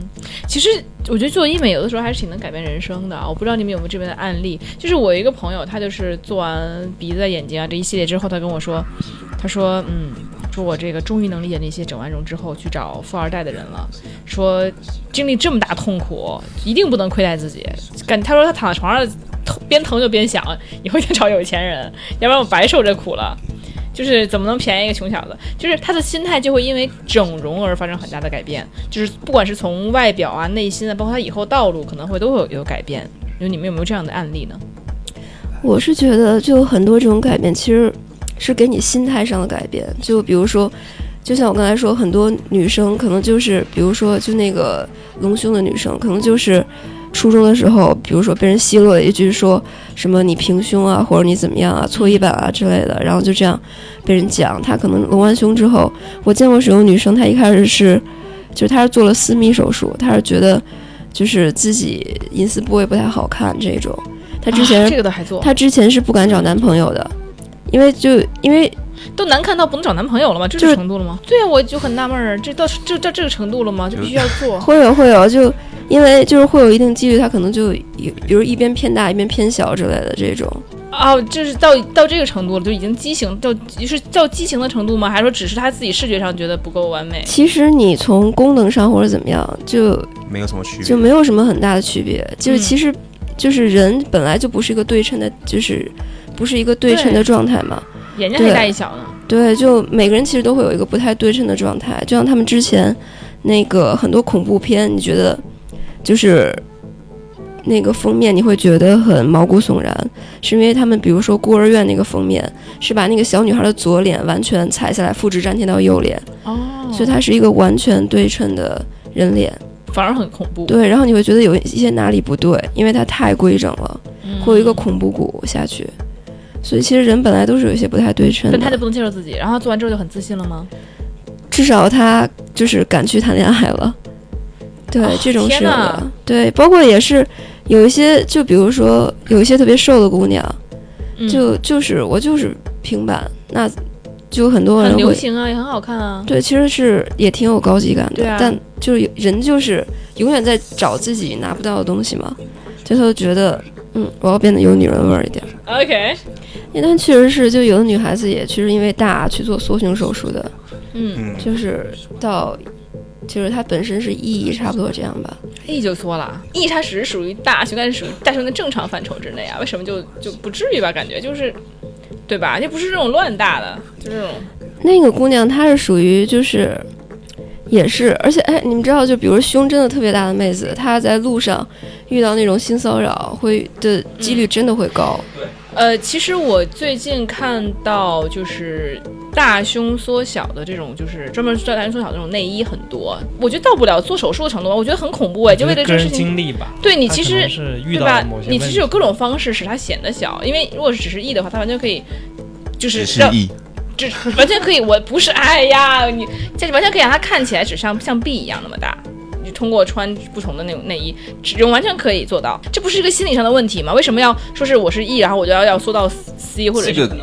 [0.46, 0.68] 其实
[1.08, 3.28] 我觉得做医美有的时候还是挺能改变人生的啊。
[3.28, 6.60] 我不知道你们有没有这边的案例，就是我一个朋友，他就是做完
[6.98, 8.84] 鼻子、眼睛啊这一系列之后，他跟我说，
[9.38, 10.12] 他说，嗯，
[10.52, 13.88] 说我这个终于能理解那些整完容之后去找富二代的人了，
[14.24, 14.70] 说
[15.12, 17.66] 经历这么大痛苦，一定不能亏待自己。
[18.06, 19.16] 感他说他躺在床上
[19.68, 20.42] 边疼就边想，
[20.82, 23.36] 以后一定找有钱人，要不然我白受这苦了。
[23.94, 25.34] 就是怎么能便宜一个穷小子？
[25.56, 33.08] 就是他的心态就会因为整容而发生很大的改变，就是不管是从外表啊、内心啊，包括他以后道路，可能会都会有有改变。
[33.40, 34.58] 就你们有没有这样的案例呢？
[35.62, 37.92] 我是觉得，就很多这种改变，其实
[38.38, 39.86] 是给你心态上的改变。
[40.02, 40.70] 就比如说，
[41.22, 44.88] 就像我刚才说，很多女生可能就是，比如说，就那个
[45.20, 46.64] 隆胸的女生，可能就是
[47.14, 49.62] 初中的时候，比如说被人奚落了一句，说
[49.94, 53.58] 什么你平胸啊，或者你怎么样啊，搓衣板啊之类的，然后就这样
[54.04, 54.60] 被人讲。
[54.60, 55.90] 他可能隆完胸之后，
[56.24, 57.98] 我见过是有女生，她一开始是，
[58.52, 60.60] 就是她是做了私密手术，她是觉得
[61.12, 63.96] 就是自己隐私部位不太好看这种。
[64.42, 67.10] 她之前啊这个的还做，她之前是不敢找男朋友的，
[67.70, 68.70] 因为就因为
[69.16, 70.46] 都难看到不能找男朋友了吗？
[70.48, 71.18] 这就个程度了吗？
[71.26, 73.88] 对啊，我就很纳闷儿，这到这到这个程度了吗？
[73.88, 74.58] 就必须要做？
[74.60, 75.52] 会有会有就
[75.88, 80.50] 因为就是会有一定几率，他可能就有比如一边偏大一边偏小之类的这种。
[80.96, 83.52] 哦，就是到到这个程度了，就已经畸形到
[83.84, 85.10] 是到畸形的程度吗？
[85.10, 87.20] 还是说只是他自己视觉上觉得不够完美？
[87.26, 90.86] 其实你从功能上或者怎么样，就没有什么区别。
[90.86, 92.24] 就没有什么很大的区别。
[92.38, 92.94] 就是嗯其实
[93.36, 95.90] 就是人本来就不是一个对称的，就是
[96.36, 97.82] 不是一个对称的状态嘛。
[98.18, 99.04] 眼睛还对大一小呢。
[99.26, 102.94] 对，就每个人其实都会有一个不太对称的状态，就像他们之前
[103.42, 105.38] 那个很多恐怖片，你觉得
[106.02, 106.54] 就是
[107.64, 110.10] 那个封面你会觉得很毛骨悚然，
[110.42, 112.50] 是因为他们比如说孤儿院那个封面
[112.80, 116.58] 是把那个小女孩的左脸完全裁下来复制粘贴到右脸，哦，
[116.92, 119.52] 所以它是一个完全对称的人脸。
[119.94, 120.66] 反而很恐怖。
[120.66, 125.88] 对，然后你会觉得有一些哪里不对，因为它太规整了，嗯会有一个恐怖谷下去。
[126.64, 130.66] 所以其实人本来都是有一些不太对称的，但他就不能接受自己，然后做完之后就很自信了吗？
[131.50, 133.94] 至少他就是敢去谈恋爱了。
[134.90, 136.10] 对，哦这种是有的。
[136.24, 137.24] 对，包括也是
[137.68, 140.42] 有一些，就比如说有一些特别瘦的姑娘，
[141.18, 143.70] 嗯就就是我就是平板，那
[144.30, 146.24] 就很多人会流行啊，也很好看啊。
[146.26, 149.84] 对，其实是也挺有高级感的，对啊但就是有人就是
[150.16, 152.34] 永远在找自己拿不到的东西嘛，
[152.82, 153.62] 就他就觉得，
[153.94, 155.42] 嗯，我要变得有女人味儿一点。
[155.66, 156.14] OK，
[156.74, 160.50] 但确实是，就有的女孩子也确实因为大去做缩胸手术的，
[160.92, 161.86] 嗯，嗯，就是
[162.20, 162.56] 到，
[163.26, 165.36] 就是它本身是 E 差不多这样吧。
[165.66, 170.92] E 就缩了，E 它只是属于大胸，但是属于大胸的正常范畴之内啊，为什么就就不至于吧？
[170.92, 171.54] 感觉就是，
[172.26, 172.60] 对吧？
[172.60, 174.30] 就不是这种乱大的，就这种。
[174.82, 176.78] 那个姑娘她是属于就是，
[177.74, 181.66] 也是，而且哎，你们知道，就比如胸真的特别大的妹子，她在路上
[182.08, 185.18] 遇到那种性骚扰会的几率真的会高。
[185.74, 189.00] 呃，其实我最近看到就是
[189.34, 196.18] 大胸缩小的这种，就是专门做大胸缩小的这种内衣很多，我觉得到不了做手术的程度吧，我觉得很恐怖哎，就为了这个事情。
[196.18, 196.72] 经历吧。
[196.80, 202.00] 对你其实对吧你其实有各种方式使它显得小，因为如果是只是 E 的话，它完全可以，
[202.78, 203.50] 就是让只是 E，
[203.96, 206.26] 只完全可以，我不是，哎呀，你
[206.56, 208.96] 这完全可以让它看起来只像像 B 一样那么大。
[209.44, 213.92] 你通过穿不同的那种内衣，只用完全可以做到，这不是一个心理上的问题吗？
[213.92, 217.14] 为什么要说是我是 E，然后我就要要缩到 C 或者是这个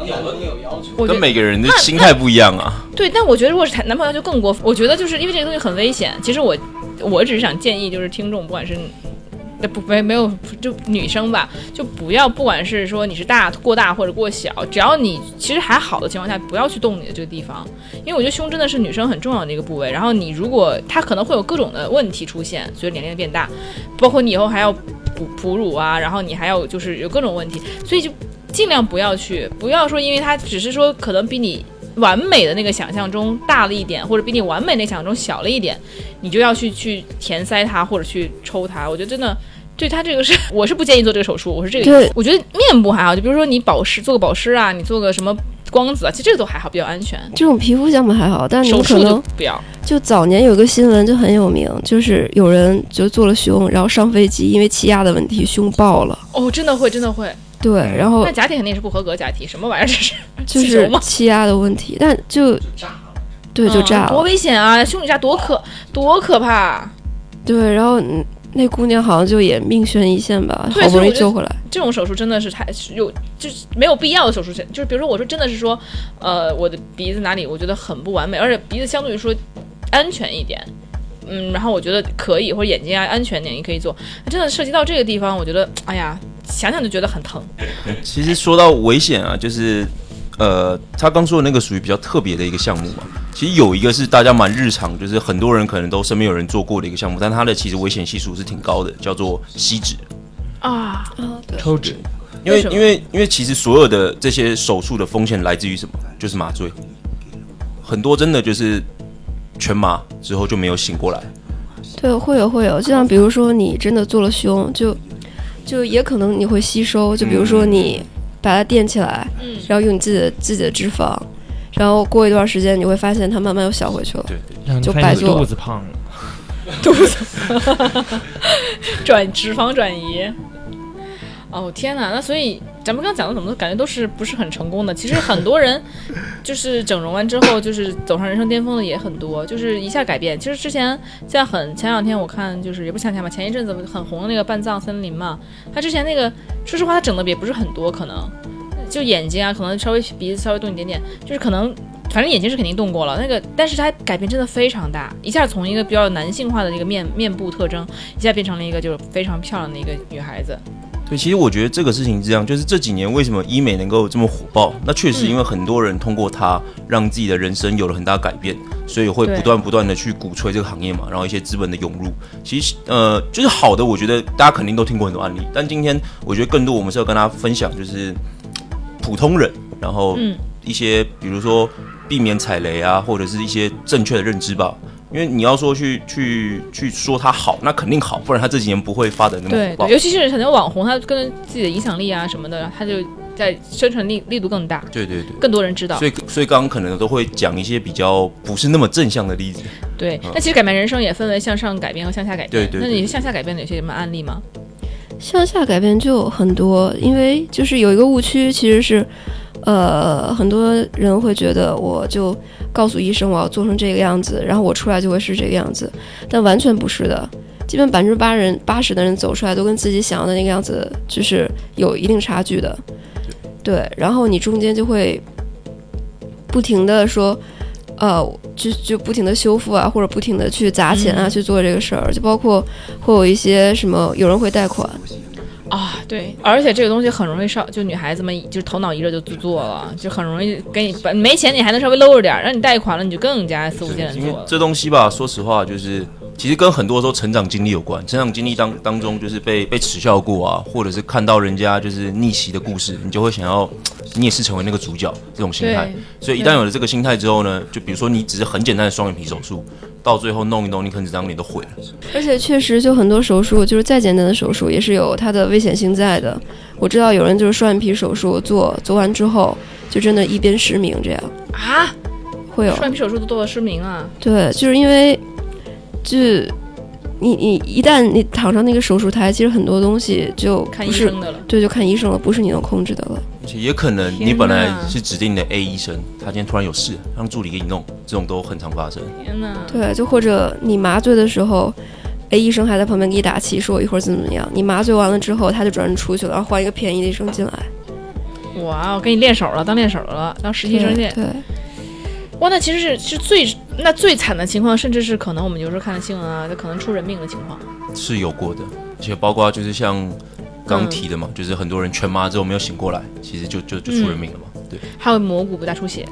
[0.97, 2.85] 我觉得跟每个人的心态不一样啊。
[2.95, 4.61] 对，但我觉得如果是谈男朋友就更过分。
[4.63, 6.13] 我觉得就是因为这个东西很危险。
[6.21, 6.55] 其实我
[6.99, 8.77] 我只是想建议，就是听众不管是。
[9.61, 17.67] 呃不没没有就女生吧，就不要不管是说你是大过大或者过小，只要你其实还好的情况下，不要去动你的这个地方，
[18.05, 19.91] 因为我觉得胸真的是女生很重要的一个部位。
[19.91, 23.49] 然后你如果它可能会有各种的问题出现，随着年龄的变大，
[23.97, 28.09] 包括你以后还要哺哺乳啊，然后你还要就是有各种问题，所以就
[28.51, 31.63] 尽量不要去，不要说因为它只是说可能比你
[31.95, 35.79] 完美的那个想象中大了一点，或者比你完美那想象中小了一点，
[36.21, 38.89] 你就要去去填塞它或者去抽它。
[38.89, 39.35] 我觉得真的。
[39.81, 42.11] 对他这个是， 我是不建议做这个手术，我是这个意思对。
[42.13, 45.35] 我觉得面部还好，就比如说你保湿，做个保湿啊，你做个什么
[45.71, 47.19] 光子啊，其实这个都还好，比较安全。
[47.35, 49.59] 这种皮肤项目还好，但是你手术可能不要。
[49.83, 56.15] 就早年有个新闻就很有名，就是有人就做了胸，然后上飞机因为气压的问题胸爆了。
[56.31, 57.27] 哦，真的会，真的会。
[57.59, 60.13] 对，然后那假体肯定是不合格假体，什么玩意儿这是？
[60.45, 62.53] 就是气压的问题，但就
[63.53, 64.21] 对就炸嗯多。
[64.21, 64.85] 危险啊！
[64.85, 65.59] 胸里炸多可
[65.91, 66.87] 多可怕！
[67.43, 71.55] 对，然后嗯那姑娘好像就也命悬一线吧，好不容易救回来。
[71.69, 75.79] 这种手术真的是太有，就是没有必要的手术，就是比如说我说真的是说，
[76.19, 79.33] 呃，我的鼻子哪里我觉得很不完美，而且鼻子相对于说
[79.89, 80.61] 安全一点，
[81.27, 83.95] 嗯，然后我觉得可以，或者眼睛啊安全点也可以做。
[84.29, 87.41] 真的涉及到这个地方，我觉得哎呀，想想就觉得很疼。
[88.03, 89.87] 其实说到危险啊，就是
[90.37, 93.03] 呃，他刚说的那个属于比较特别的一个项目嘛。
[93.33, 99.95] 其实有一个是大家蛮日常，就是很多人可能都身边有人做过的一个项目，但它的其实危险系数是挺高的，叫做吸脂。
[100.59, 101.03] 啊，
[101.57, 101.95] 抽脂，
[102.43, 105.93] 因为因为因为其实所有的这些手术的风险来自于什么？
[106.19, 106.71] 就是麻醉。
[107.83, 108.81] 很多真的就是
[109.57, 111.21] 全麻之后就没有醒过来。
[111.99, 114.95] 对，会有会有，就像比如说你真的做了胸，就
[115.65, 118.01] 就也可能你会吸收，就比如说你
[118.41, 121.15] 把它垫起来，嗯然后用你自己的自己的脂肪，
[121.73, 124.25] 然后过一段时间你会发现它慢慢又小回去了。
[124.81, 125.87] 就白做肚子胖了，
[126.81, 127.17] 肚子
[129.03, 130.31] 转脂肪转移。
[131.51, 134.93] 哦天哪，那所以咱们刚讲的怎么都感觉都是不是很成功的。
[134.93, 135.81] 其实很多人
[136.43, 140.39] 就是整容完之后，就是走上人生巅峰的也很多，就是一下改变。
[140.39, 145.37] 其实之前像很前两天我看就是也不是前两天吧，前一阵子很红的那个半藏森林嘛，
[145.73, 146.31] 他之前那个
[146.65, 148.29] 说实话他整的也不是很多，可能
[148.89, 151.73] 就眼睛啊，可能稍微鼻子稍微动一点点，就是可能。
[152.13, 157.87] 反正眼睛是肯定动过了，那个，但是它改变真的非常大，一下从一个比较男性化的这个面面部特征，
[158.17, 160.59] 一下变成了一个就是非常漂亮的一个女孩子。
[161.11, 164.73] 对，其实我觉得这个事情是这样，就是这几年为什么医美能够这么火爆？
[164.85, 168.55] 那确实因为很多人通过它让自己的人生有了很大改变，
[168.87, 172.09] 所以会不断不断的去鼓吹这个行业嘛，然后一些资本的涌入。
[172.45, 178.15] 其实呃，就是好的，我觉得大家肯定都听过很多案例，但今天我觉得更多我们是要跟大家分享，就是
[179.01, 181.69] 普通人，然后嗯一些比如说
[182.07, 184.73] 避免踩雷啊，或者是一些正确的认知吧。
[185.13, 189.91] 因为你要说去去去说他好，那肯定好，不然他这几年不会发展那么对对，。
[189.91, 192.93] 尤其是很多网红，他跟自己的影响力啊什么的，他就
[193.35, 195.31] 在宣传力力度更大，对对对。
[195.39, 195.97] 更多人知道。
[195.97, 199.61] 所以，所以刚刚可能都会讲一些比较不是那么正向的例子。
[199.97, 202.49] 对，那其实改变人生也分为向上改变和向下改变。
[202.49, 204.41] 对对对那你向下改变的有些什么案例吗？
[205.19, 209.05] 向下改变就很多，因为就是有一个误区，其实是，
[209.63, 212.35] 呃，很多人会觉得我就
[212.73, 215.91] 告诉医生我要做成这个样子，然后我出来就会是这个样子，
[216.29, 217.29] 但完全不是的。
[217.67, 222.77] 基本百分之八人八十的人走出来都跟自己想要的那个样子就是有一定差距的，
[223.63, 223.89] 对。
[223.95, 225.21] 然后你中间就会
[226.47, 227.39] 不停的说，
[227.97, 228.21] 呃，
[228.57, 232.61] 就就不停的修复啊，或者不停的去砸钱啊、嗯去做这个事儿，就包括
[232.99, 234.89] 会有一些什么，有人会贷款。
[235.71, 244.45] 啊，对，而且这个东西很容易上，就女孩子们就是头脑一热就做做了，就很容易给你本没钱你还能稍微搂着点儿，让你贷款了你就更加肆无忌惮做了。
[244.45, 246.05] 这东西吧，说实话，就是
[246.37, 248.05] 其实跟很多时候成长经历有关。
[248.07, 253.69] 成长经历当当中，就是被被耻笑过啊，或者是看到人家就是逆袭的故事，你就会想要
[254.15, 255.93] 你也是成为那个主角这种心态。
[256.19, 259.63] 所以一旦有了这个心态之后呢，就比如说你只是很简单的双眼皮手术，
[260.01, 261.69] 到最后弄一弄，你可能整张脸都毁了。
[262.13, 266.39] 而且确实，就很多手术，就是再简单的手术，也是有它的危险性在的。
[266.79, 269.55] 我知道有人就是双眼皮手术做做完之后，
[269.91, 271.93] 就真的一边失明这样，啊，
[272.49, 274.03] 会有双眼皮手术都做了失明啊！
[274.19, 275.19] 对，就是因为
[276.03, 276.17] 就
[277.19, 281.39] 你你一旦你躺上那个手术台，其实很多东西就看医生的了。
[281.47, 283.21] 对，就看医生了，不是你能控制的了。
[283.43, 289.01] 而且也可能你本来是指定的 A 医生，他今天突然有事，让助理给你弄，这种都很常发生。
[289.23, 289.55] 天哪！
[289.71, 291.73] 对，就或者你麻醉的时候。
[292.33, 294.49] A 医生还在旁边给你打气，说我一会儿怎么怎么样。
[294.53, 297.51] 你麻醉完了之后，他就转身出去了，然后换一个便宜的医生进来。
[298.63, 301.13] 哇，我给你练手了，当练手了，当实习生练。
[301.13, 301.25] 对，
[302.39, 303.45] 哇，那其实是是最
[303.83, 307.59] 那最惨的情况，甚至是可能我们有时候看的新闻啊，就可能出人命的情况。
[307.93, 308.61] 是有过的，
[308.99, 310.09] 而且包括就是像
[310.65, 314.45] 刚提的嘛，就是很多人全麻之后没有醒过来，其实就就就出人命了嘛。
[314.69, 316.07] 对，还有蘑菇不大出血，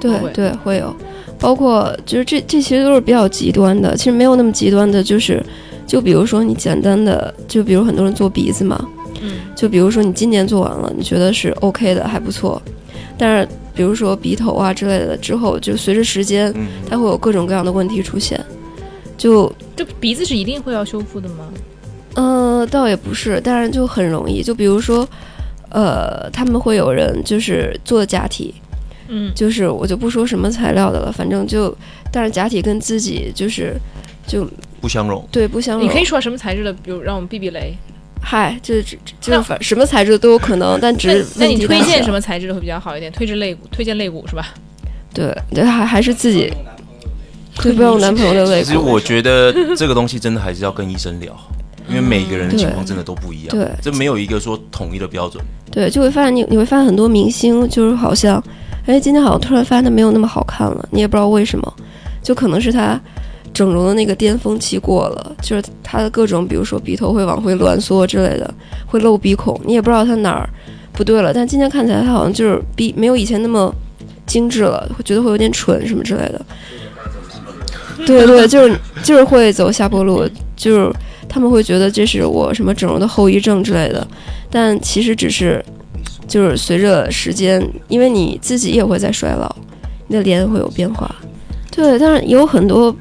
[0.00, 0.94] 对对，会有，
[1.38, 5.40] 包括就是这这其实都是比较极端的，其实没有那么极端的，就是
[5.86, 8.84] 就比如说你简单的，就比如很多人做鼻子嘛，
[9.20, 12.60] 嗯，就比如说你今年做完了，你觉得是 OK 的，还不错，
[13.16, 18.38] 但是比如说鼻头啊之类的，之后就随着时间，嗯，它会有各种各样的问题出现，
[19.16, 21.48] 就这鼻子是一定会要修复的吗？
[22.14, 25.08] 呃，倒也不是，但是就很容易，就比如说，
[25.68, 28.54] 呃，他们会有人就是做假体，
[29.08, 31.74] 嗯，就是我就不说什么材料的了，反正就，
[32.12, 33.76] 但是假体跟自己就是
[34.26, 34.44] 就
[34.80, 35.24] 不相容。
[35.30, 35.86] 对不相容。
[35.86, 37.74] 你可以说什么材质的，比如让我们避避雷。
[38.22, 42.20] 嗨，这这就是反什么材质都有可能，但只那是那你推荐什么？
[42.20, 43.10] 材质的会比较好一点？
[43.12, 44.48] 推荐肋骨，推荐肋骨是吧？
[45.12, 46.52] 对对，还还是自己，
[47.60, 48.64] 对，不要用男朋友的肋骨。
[48.66, 51.36] 其实我觉得这个东西真的还是要跟医生聊，
[51.88, 53.48] 因为每个人的情况真的都不一样。
[53.56, 55.42] 对这没有一个说统一的标准。
[55.72, 58.40] 对，就会发现你你会发现很多明星就是好像，
[58.86, 61.74] 哎，今天好像突然发现他没有那么好看了，你也不知道为什么，
[62.22, 63.00] 就可能是他
[63.52, 68.52] 整容的那个巅峰期过了，就是他的各种，比如说鼻头会往回挛缩之类的，
[68.86, 70.48] 会漏鼻孔，你也不知道他哪儿
[70.92, 73.74] 不对了，但今天看起来他好像就是比没有以前那么
[74.26, 76.40] 精致了，会觉得会有点蠢什么之类的。
[78.06, 80.90] 对对，就是就是会走下坡路，就是
[81.28, 84.06] 他们会觉得这是我什么整容的后遗症之类的，
[84.50, 85.62] 但其实只是
[86.26, 89.54] 就是随着时间，因为你自己也会在衰老，
[90.06, 91.14] 你的脸会有变化。
[91.70, 92.94] 对，但是有很多，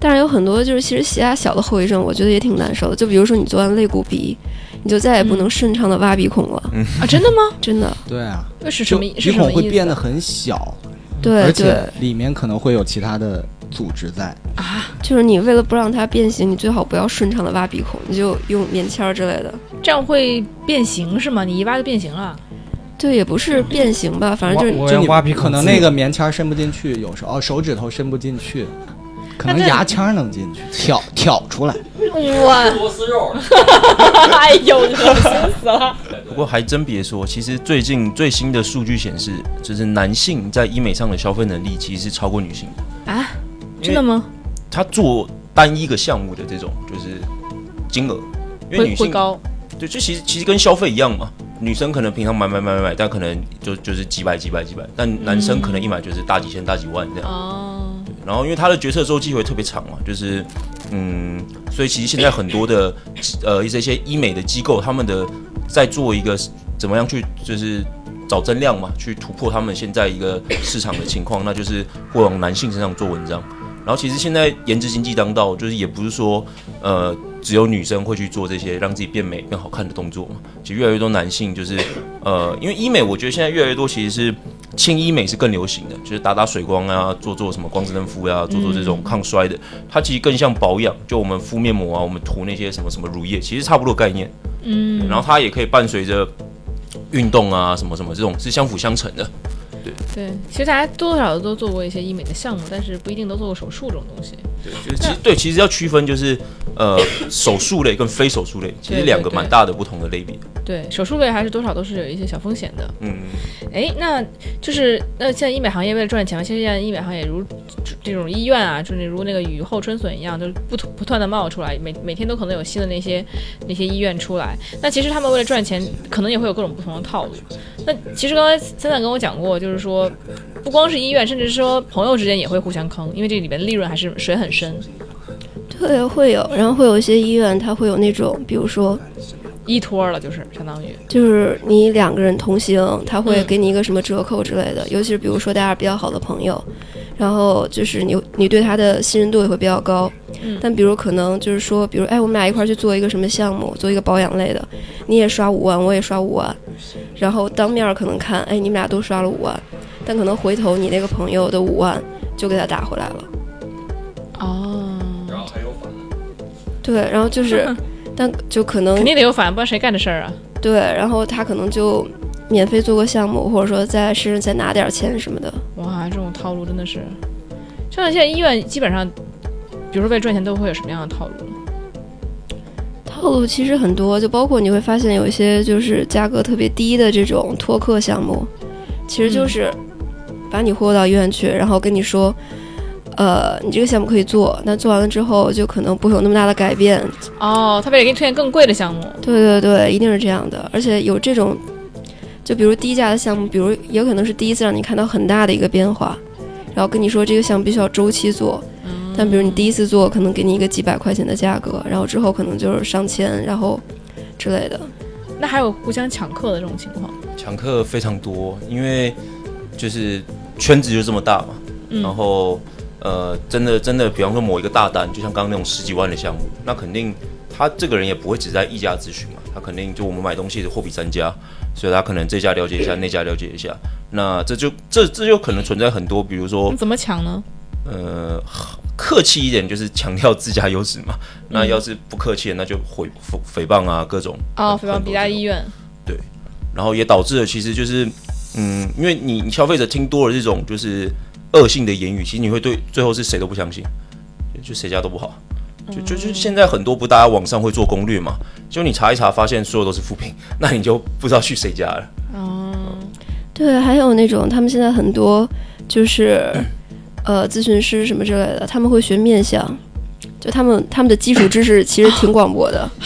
[0.00, 2.96] 但是有很多就是其实血压小的后遗症，我觉得也挺难受的。
[2.96, 4.36] 就比如说你做完肋骨鼻，
[4.84, 6.62] 你就再也不能顺畅的挖鼻孔了，
[7.00, 7.36] 啊，真的吗？
[7.60, 7.96] 真的。
[8.06, 9.20] 对啊，那是什就么？
[9.20, 10.74] 是鼻孔会变得很小，
[11.20, 14.86] 对对而且，里面可能会有其他的组织在啊。
[15.02, 19.52] 就是你为了不让它变形，你最好不要顺畅的挖鼻孔，你就用棉签儿之类的。
[19.82, 21.44] 这样会变形是吗？
[21.44, 22.36] 你一挖就变形了？
[22.96, 28.66] 对，也不是变形吧，反正就是我就你挖鼻孔可能那个棉签儿伸不进去，有时候哦手指头伸不进去，
[29.38, 31.74] 可能牙签能进去， 挑挑出来。
[32.44, 33.34] 哇，螺丝肉，
[34.32, 35.96] 哎呦，恶心死了！
[36.28, 39.32] 不过还真别说，其实最近最新的数据显示，
[39.62, 43.12] 就是男性在医美上的消费能力其实是超过女性的。
[43.12, 43.30] 啊，
[43.80, 44.24] 真的吗？
[44.70, 47.20] 他做单一个项目的这种就是
[47.88, 48.18] 金额，
[48.70, 49.38] 因为女性高？
[49.78, 51.30] 对，就其实其实跟消费一样嘛。
[51.60, 57.28] 女生可能平常买买买买买，但可能就就是几百几百几百，但男生可能一买就是大几千大几万这样。
[57.28, 57.77] 哦，
[58.28, 60.44] 然后因为他的决策周期会特别长嘛，就是
[60.90, 62.94] 嗯，所以其实现在很多的
[63.42, 65.26] 呃一些医美的机构，他们的
[65.66, 66.38] 在做一个
[66.76, 67.82] 怎么样去就是
[68.28, 73.42] 找增量嘛，去突破他们现在一个市场的情况，那就是会往男性身上做文章。
[73.86, 76.44] 然后其实现在颜值经济当道，就是也不是说
[76.82, 77.16] 呃
[77.48, 81.80] 只有女生会去做这些让自己变美变好看的动作嘛，其实越来越多男性就是
[82.22, 84.34] 呃因为医美，我觉得现在越来越多其实是
[84.76, 94.30] 轻医美是更流行的，就是打打水光啊，做做什么光子嫩肤呀、做做这种抗衰的，它其实更像保养，就我们敷面膜啊，我们涂那些什么什么乳液，其实差不多概念。
[94.64, 96.28] 嗯，然后它也可以伴随着
[97.12, 99.30] 运动啊什么什么这种是相辅相成的。
[100.14, 104.34] 对，其实大家多多少少都做过一些医美的项目，但是不一定都做过手术这种东西。
[104.62, 106.38] 对，就是其实对，其实要区分就是
[106.76, 106.98] 呃
[107.30, 110.34] 手术类跟非手术类，其实两个蛮大的不同的类别。
[110.64, 112.94] 对，手术类还是多少都是有一些小风险的。
[113.00, 113.16] 嗯，
[113.72, 114.22] 哎，那
[114.60, 117.42] 就是那现在医美行业为了赚钱嘛，其实现在医美行业如
[118.02, 123.24] 这种医院啊，就是如那个雨后春笋一样，就是不不不断的冒出来，每每天都可能有新的那些
[123.66, 124.54] 那些医院出来。
[124.82, 127.32] 那其实他们为了赚钱，可能也会有各种不同的套路。
[127.86, 130.10] 那其实刚才三三跟我讲过，就是说
[130.62, 134.74] 不光是医院，甚至说朋友之间也会互相坑，因为这里面的利润还是水很深。
[135.78, 138.98] 对，会有，然后会有一些医院，它会有那种，比如说，
[139.64, 144.84] 一托了，就是相当于，就是你两个人同行，他会嗯给你一个什么折扣之类的。
[144.88, 146.62] 尤其是比如说大家比较好的朋友，
[147.16, 150.10] 然后就是你你对他的信任度也会比较高。
[150.42, 154.68] 嗯但比如可能就是说，比如哎，我们俩一块去做一个什么项目，做一个保养类的，
[155.06, 156.56] 你也刷五万，我也刷五万，
[157.18, 159.60] 然后当面儿可能看，哎，你们俩都刷了五万，
[160.04, 162.00] 但可能回头你那个朋友的五万
[162.36, 163.24] 就给他打回来了。
[164.38, 164.98] 哦，
[165.28, 165.90] 然后还有返
[166.82, 167.74] 对，然后就是，
[168.14, 170.32] 但就可能肯定得有反，不然谁干这事儿啊？
[170.62, 172.06] 对，然后他可能就
[172.48, 175.52] 免费做个项目，或者说在身上再拿点钱什么的。
[175.76, 177.00] 哇，这种套路真的是，
[177.90, 179.04] 像现在医院基本上，
[179.90, 181.34] 比如说为赚钱都会有什么样的套路？
[183.18, 188.46] 套路其实很多，就包括你会发现有一些就是价格特别低的这种托客项目，
[189.06, 189.70] 其实就是
[190.50, 192.34] 把你忽悠到医院去，然后跟你说，
[193.16, 197.04] 呃，你这个项目可以做，那做完了之后就可能不会有那么大的改变。
[197.38, 201.56] 哦，他为了给你推荐更贵的项目，对对对，一定是这样的，而且有这种，
[202.44, 206.16] 就比如低价的项目，比如也可能是第一次让你看到很大的一个变化，
[206.74, 208.62] 然后跟你说这个项目必须要周期做，
[209.18, 213.80] 但比如你第一次做，可能给你一个几百块钱的价格，然后之后可能就是上千，然后
[214.38, 214.78] 之类的。
[215.40, 217.10] 那还有互相抢客的这种情况。
[217.36, 219.12] 抢客非常多，因为
[219.76, 220.22] 就是
[220.56, 221.48] 圈子就这么大嘛。
[221.88, 222.60] 嗯然后
[223.00, 227.12] 呃，真的真的，比方说某一个大单，就像刚刚那种十几万的项目，那肯定
[227.50, 231.34] 他这个人也不会只在一家咨询嘛，他肯定就我们买东西的货比三家，
[231.74, 233.76] 所以他可能这家了解一下，那家了解一下，
[234.12, 237.42] 那这就这这就可能存在很多，比如说那怎么抢呢？
[237.84, 238.40] 呃，
[238.98, 241.14] 客气一点就是强调自家优势嘛。
[241.48, 245.56] 那嗯要是不客气，那就诽诽诽谤啊，各种哦，诽谤别家医，院。
[245.56, 245.72] 很多
[246.06, 246.24] 这种
[246.74, 248.06] 然后也导致了其实就是，
[248.56, 251.08] 嗯，因为你你消费者听多了这种就是
[251.52, 253.84] 恶性的言语，其实你会对最后是谁都不相信，
[254.52, 255.38] 就就谁家都不好。
[255.90, 258.36] 就就就现在很多不大家网上会做攻略嘛，
[258.68, 262.10] 就你查一查发现所有都是负评，那你就不知道去谁家了。
[262.34, 262.74] 哦，
[263.54, 265.48] 对，还有那种他们现在很多
[265.88, 266.52] 就是
[267.24, 269.78] 呃咨询师什么之类的，他们会学面相，
[270.40, 272.88] 就他们他们的基础知识其实挺广博的。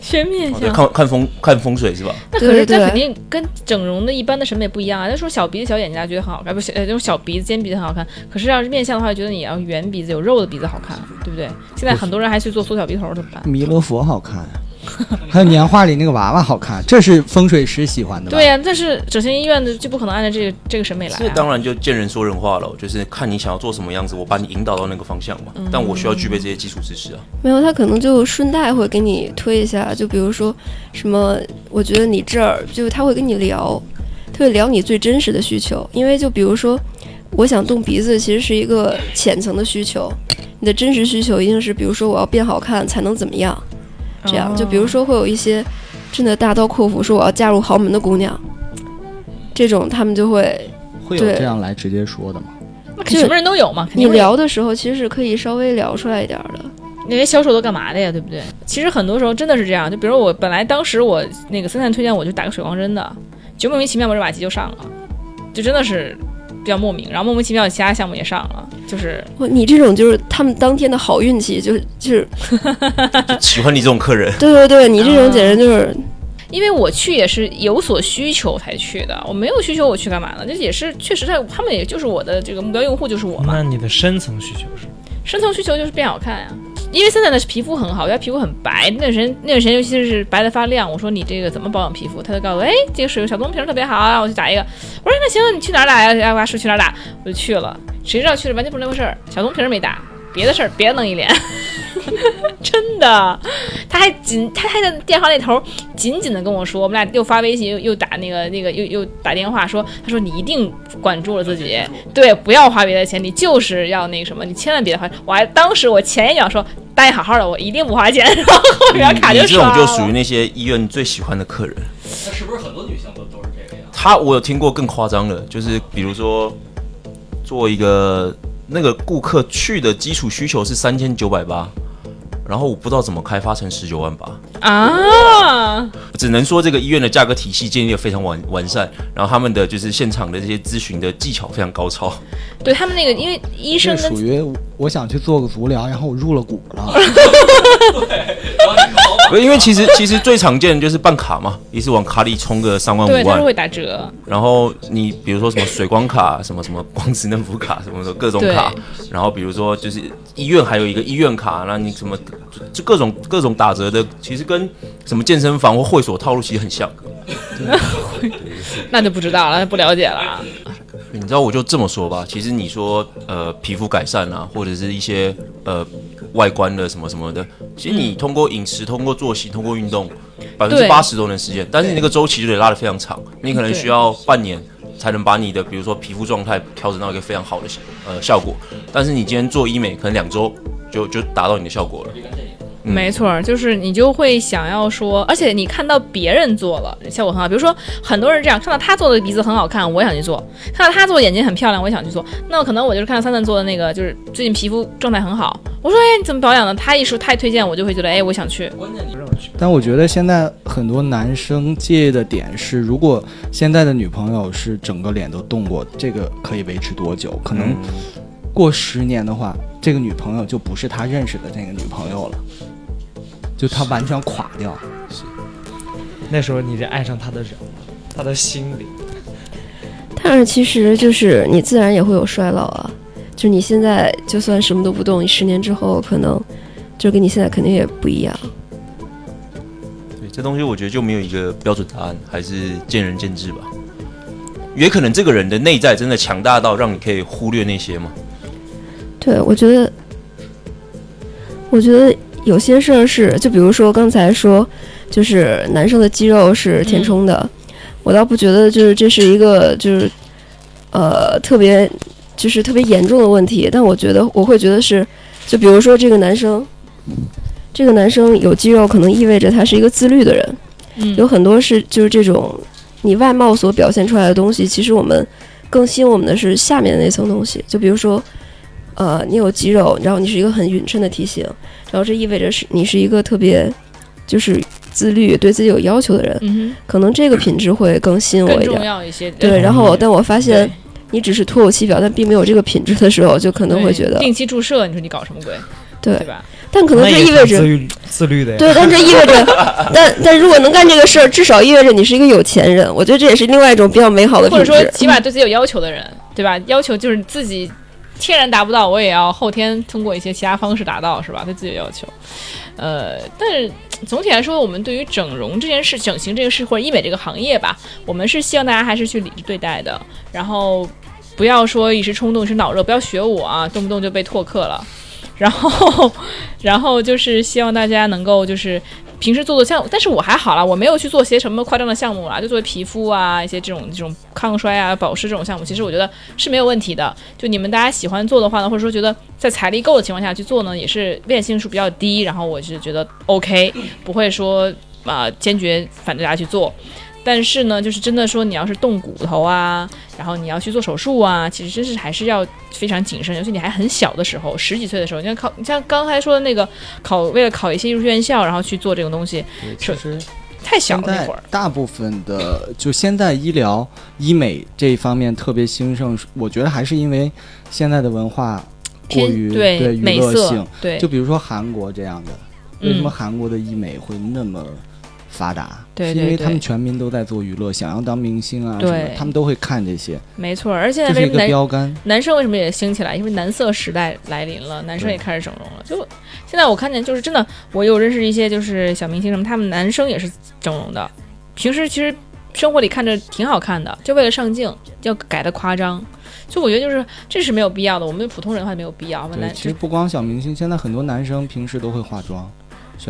[0.00, 0.70] 学面相。
[0.70, 2.14] 看看风看风水是吧？
[2.30, 5.08] 那可是对对那肯定跟整容的一般的审美不一样啊。
[5.08, 8.06] 那说小鼻子小眼睛大家觉得很好看，不是呃，就是小鼻子尖鼻子很好看。
[8.30, 11.48] 可是要是面相的话，觉得你要圆鼻子有肉的鼻子好看，对不对？
[11.74, 13.42] 现在很多人还去做缩小鼻头，怎么办？
[13.48, 14.46] 弥勒佛好看，
[15.30, 18.36] 还有年画里那个娃娃好看，这是风水师喜欢的吧？
[18.36, 21.18] 对呀、但是整形医院的就不可能按照这个这个审美来、啊。
[21.20, 25.52] 这当然就见人说人话了，就是看你想要做什么样子，我把你引导到那个方向嘛。
[25.70, 27.20] 但我需要具备这些基础知识啊。
[27.42, 30.54] 没有，他可能就顺带会给你推一下，就比如说
[30.92, 31.36] 什么，
[31.70, 33.80] 我觉得你这儿就他会跟你聊，
[34.32, 36.78] 他会聊你最真实的需求，因为就比如说，
[37.32, 40.12] 我想动鼻子，其实是一个浅层的需求，
[40.60, 43.60] 你的真实需求一定是，比如说我要变好看才能怎么样，
[44.26, 45.64] 这样，就比如说会有一些
[46.12, 48.38] 真的大刀阔斧说我要嫁入豪门的姑娘，
[49.54, 50.70] 这种他们就会
[51.06, 52.46] 会有这样来直接说的吗？
[52.96, 56.64] 那肯什么人都有嘛，肯你聊的时候其实是可以稍微聊出来一点儿的。
[57.06, 58.40] 那些销售都干嘛的呀，对不对？
[58.64, 63.16] 其实很多时候真的是这样，就比如我本来当时我那个森森推荐我就打个水光针的，
[63.58, 64.78] 就莫名其妙我这把机就上了，
[65.52, 66.16] 就真的是
[66.64, 72.28] 比较莫名，然后莫名其妙其他项目也上了，就是你这种就是他们当天的好运气，就是就是，
[73.28, 75.94] 就喜欢你这种客人，对对对，你这种简直就是
[76.50, 80.44] 因为我去也是有所需求才去的，我没有需求我去干嘛呢？
[80.46, 84.86] 这也是确实在他们也就是我的这个目标用户就是我嘛那，你的深层需求是？
[85.24, 86.48] 深层需求就是变好看呀，
[86.94, 90.90] 因为森森的皮肤很好，她皮肤很白，那段时间那段时间尤其是白的发亮。
[90.90, 92.22] 我说你这个怎么保养皮肤？
[92.22, 94.64] 他就告诉我，哎，这个水小棕瓶特别好，让我去打一个。
[95.02, 96.10] 我说那行，你去哪儿打呀？
[96.24, 97.78] 哎，我说去哪儿打，我就去了。
[98.04, 100.00] 谁知道去了完全不是那回事儿，小棕瓶没打，
[100.32, 101.28] 别的事儿别弄一脸。
[102.62, 103.40] 真的，
[103.88, 105.62] 他还紧，他还在电话那头
[105.96, 111.78] 紧紧的跟我说，我们俩又发微信，又又打那个那个又又打电话说，他说你一定管住了自己，
[112.12, 115.08] 对，不要花别的钱，你就是要那个什么，你千万别花。
[115.24, 121.76] 我还当时我前一秒说答应好好的，我一定不花钱， 然后后面卡你这种就属于那些医院最喜欢的客人。
[122.26, 123.90] 那是不是很多女性都都是这个样？
[123.92, 126.54] 他我有听过更夸张的，就是比如说
[127.44, 128.34] 做一个
[128.66, 131.68] 那个顾客去的基础需求是三千九百八，
[132.48, 134.30] 然后我不知道怎么开发成十九万八，
[134.60, 142.12] 啊，只能说这个医院的价格体系建立的非常完完善，然后他们的就是现场的这些咨询的技巧非常高超。
[142.62, 144.42] 对他们那个，因为医生属于
[144.76, 146.92] 我想去做个足疗，然后我入了股了。
[149.30, 158.72] 不是因为其实其实最常见的就是办卡嘛，一次往卡里充个三万五万会，打折，然后你比如说什么水光卡、什么什么光子嫩肤卡什么的各种卡，
[159.10, 160.00] 然后比如说就是
[160.34, 162.16] 医院还有一个医院卡，那你什么
[162.72, 164.68] 就各种各种打折的，其实跟
[165.06, 166.90] 什么健身房或会所套路其实很像。
[168.90, 170.40] 那就不知道了，那不了解了。
[171.14, 175.86] 你知道我就这么说吧，其实你说呃皮肤改善啊，或者是一些呃
[176.32, 177.46] 外观的什么什么的，
[177.76, 180.10] 其实你通过饮食、通过作息、通过运动，
[180.58, 181.64] 百分之八十都能实现。
[181.70, 184.60] 但是你那个周期就得拉得非常长，你可能需要半年
[184.98, 187.68] 才能把你的比如说皮肤状态调整到一个非常好的
[188.08, 188.56] 呃效果。
[188.92, 190.52] 但是你今天做医美，可能两周
[190.90, 192.12] 就就达到你的效果了。
[192.84, 200.36] 嗯没错儿，就是你就会想要说，而且你看到别人做了效果很好，比如说很多人这样看到他做的鼻子很好看，我也想去做；
[200.72, 202.24] 看到他做的眼睛很漂亮，我也想去做。
[202.48, 206.74] 那可能我就是看到三三做的那个，就是最近皮肤状态很好，我说哎你怎么保养的？
[206.74, 208.68] 他一说他一推荐，我就会觉得哎我想去。
[208.76, 209.16] 关键你
[209.58, 217.40] 但我觉得现在很多男生介意的点是，如果现在的女朋友是整个脸都动过，这个可以维持多久？
[217.44, 217.74] 可能
[218.52, 222.38] 过十年的话，这个女朋友就不是他认识的那个女朋友了，
[223.64, 224.76] 就他完全垮掉。
[225.08, 225.22] 是
[226.28, 228.84] 那时候你就爱上他的人了，他的心理。
[230.22, 232.90] 但是其实就是你自然也会有衰老啊，
[233.34, 236.38] 就是你现在就算什么都不动，你十年之后可能
[236.98, 238.38] 就跟你现在肯定也不一样。
[240.20, 243.60] 对，这东西我觉得就没有一个标准答案，还是见仁见智吧。
[244.76, 248.12] 也可能这个人的内在真的强大到让你可以忽略那些嘛。
[249.18, 249.90] 对，我觉得，
[251.70, 254.66] 我觉得有些事儿是，就比如说刚才说，
[255.10, 257.48] 就是男生的肌肉是填充的，
[258.02, 260.10] 我倒不觉得就是这是一个就是
[260.90, 261.90] 呃特别
[262.36, 265.06] 就是特别严重的问题，但我觉得我会觉得是，
[265.46, 266.64] 就比如说这个男生，
[267.72, 270.56] 这个男生有肌肉，可能意味着他是一个自律的人，
[270.96, 272.54] 嗯有很多是就是这种
[273.02, 275.26] 你外貌所表现出来的东西，其实我们
[275.70, 277.64] 更吸引我们的是下面的那层东西。
[277.66, 278.22] 就比如说，
[278.94, 281.44] 呃，你有肌肉，然后你是一个很匀称的体型，
[281.90, 283.72] 然后这意味着是你是一个特别
[284.26, 284.60] 就是
[284.92, 288.82] 自律、对自己有要求的人，嗯可能这个品质会更吸引我一点。
[288.82, 289.30] 要一些。
[289.32, 290.70] 对，然后但我发现
[291.10, 295.54] 你只是脱口其表，但并没有这个品质的时候，就可能会觉得定期注射，你说你搞什么鬼？
[296.00, 296.44] 对对，吧？
[296.70, 298.58] 但可能这意味着自律自律的呀。
[298.58, 299.46] 对，但这意味着，
[299.94, 302.92] 但但如果能干这个事儿，至少意味着你是一个有钱人。
[302.94, 304.72] 我觉得这也是另外一种比较美好的或品质。
[304.72, 306.60] 者说起码对自己有要求的人，对吧？
[306.66, 307.70] 要求就是自己
[308.18, 311.42] 天然达不到，我也要后天通过一些其他方式达到，是吧？
[311.44, 312.06] 对自己的要求。
[312.76, 313.70] 呃，但是
[314.06, 320.00] 总体来说，我们对于整容这件事、整形这个事或者医美这个行业吧，我们是希望大家还是去理智对待的，
[320.32, 320.88] 然后
[321.36, 324.84] 不要说一时冲动、一时脑热，不要学我啊，动不动就被拓客了。
[325.36, 326.10] 然后，
[326.62, 328.80] 然后就是希望大家能够就是
[329.24, 337.16] 平时做做项目，但是我还好啦，我没有去做些什么夸张的项目啦，就做皮肤啊一些这种这种抗衰啊、保湿这种项目，其实我觉得是没有问题的。
[337.38, 343.72] 就你们大家喜欢做的话呢，或者说觉得在财力够的情况下去做呢，也是练性数比较低，然后我是觉得 OK，
[344.04, 344.70] 不会说
[345.04, 346.70] 啊、坚决反对大家去做。
[347.24, 356.68] 但是呢，就是真的说你要是动骨头啊，然后你要去做手术啊，其实真是还是要非常谨慎，尤其你还很小的时候，十几岁的时候，你像考，你像刚才说的那个
[357.02, 360.18] 考，为了考一些艺术院校，然后去做这种东西，对其实
[360.62, 361.42] 太小了那会儿。
[361.50, 363.86] 大部分的就现在医疗
[364.18, 367.32] 医美这一方面特别兴盛，我觉得还是因为
[367.70, 368.62] 现在的文化
[369.10, 372.30] 过于对娱美色乐性。，对，就比如说韩国这样的，
[372.80, 374.64] 为什么嗯韩国的医美会那么
[375.34, 380.72] 发达，对是因为他们全民都在做娱乐，想要当明星啊什么对，他们都会看这些，没错。
[380.72, 381.92] 而现在这是一个标杆。
[382.04, 383.16] 男生为什么也兴起来？
[383.16, 385.82] 因为男色时代来临了，男生也开始整容了。
[385.84, 385.96] 就
[386.46, 390.30] 现在我看见，就是真的，我有认识一些就是小明星什么，他们男生也是
[390.60, 391.10] 整容的。
[391.56, 392.14] 平时其实
[392.52, 394.72] 生活里看着挺好看的，就为了上镜
[395.02, 396.04] 要改的夸张。
[396.46, 399.26] 就我觉得就是这是没有必要的，我们普通人的话没有必要。
[399.28, 402.48] 对，男其实不光小明星，现在很多男生平时都会化妆，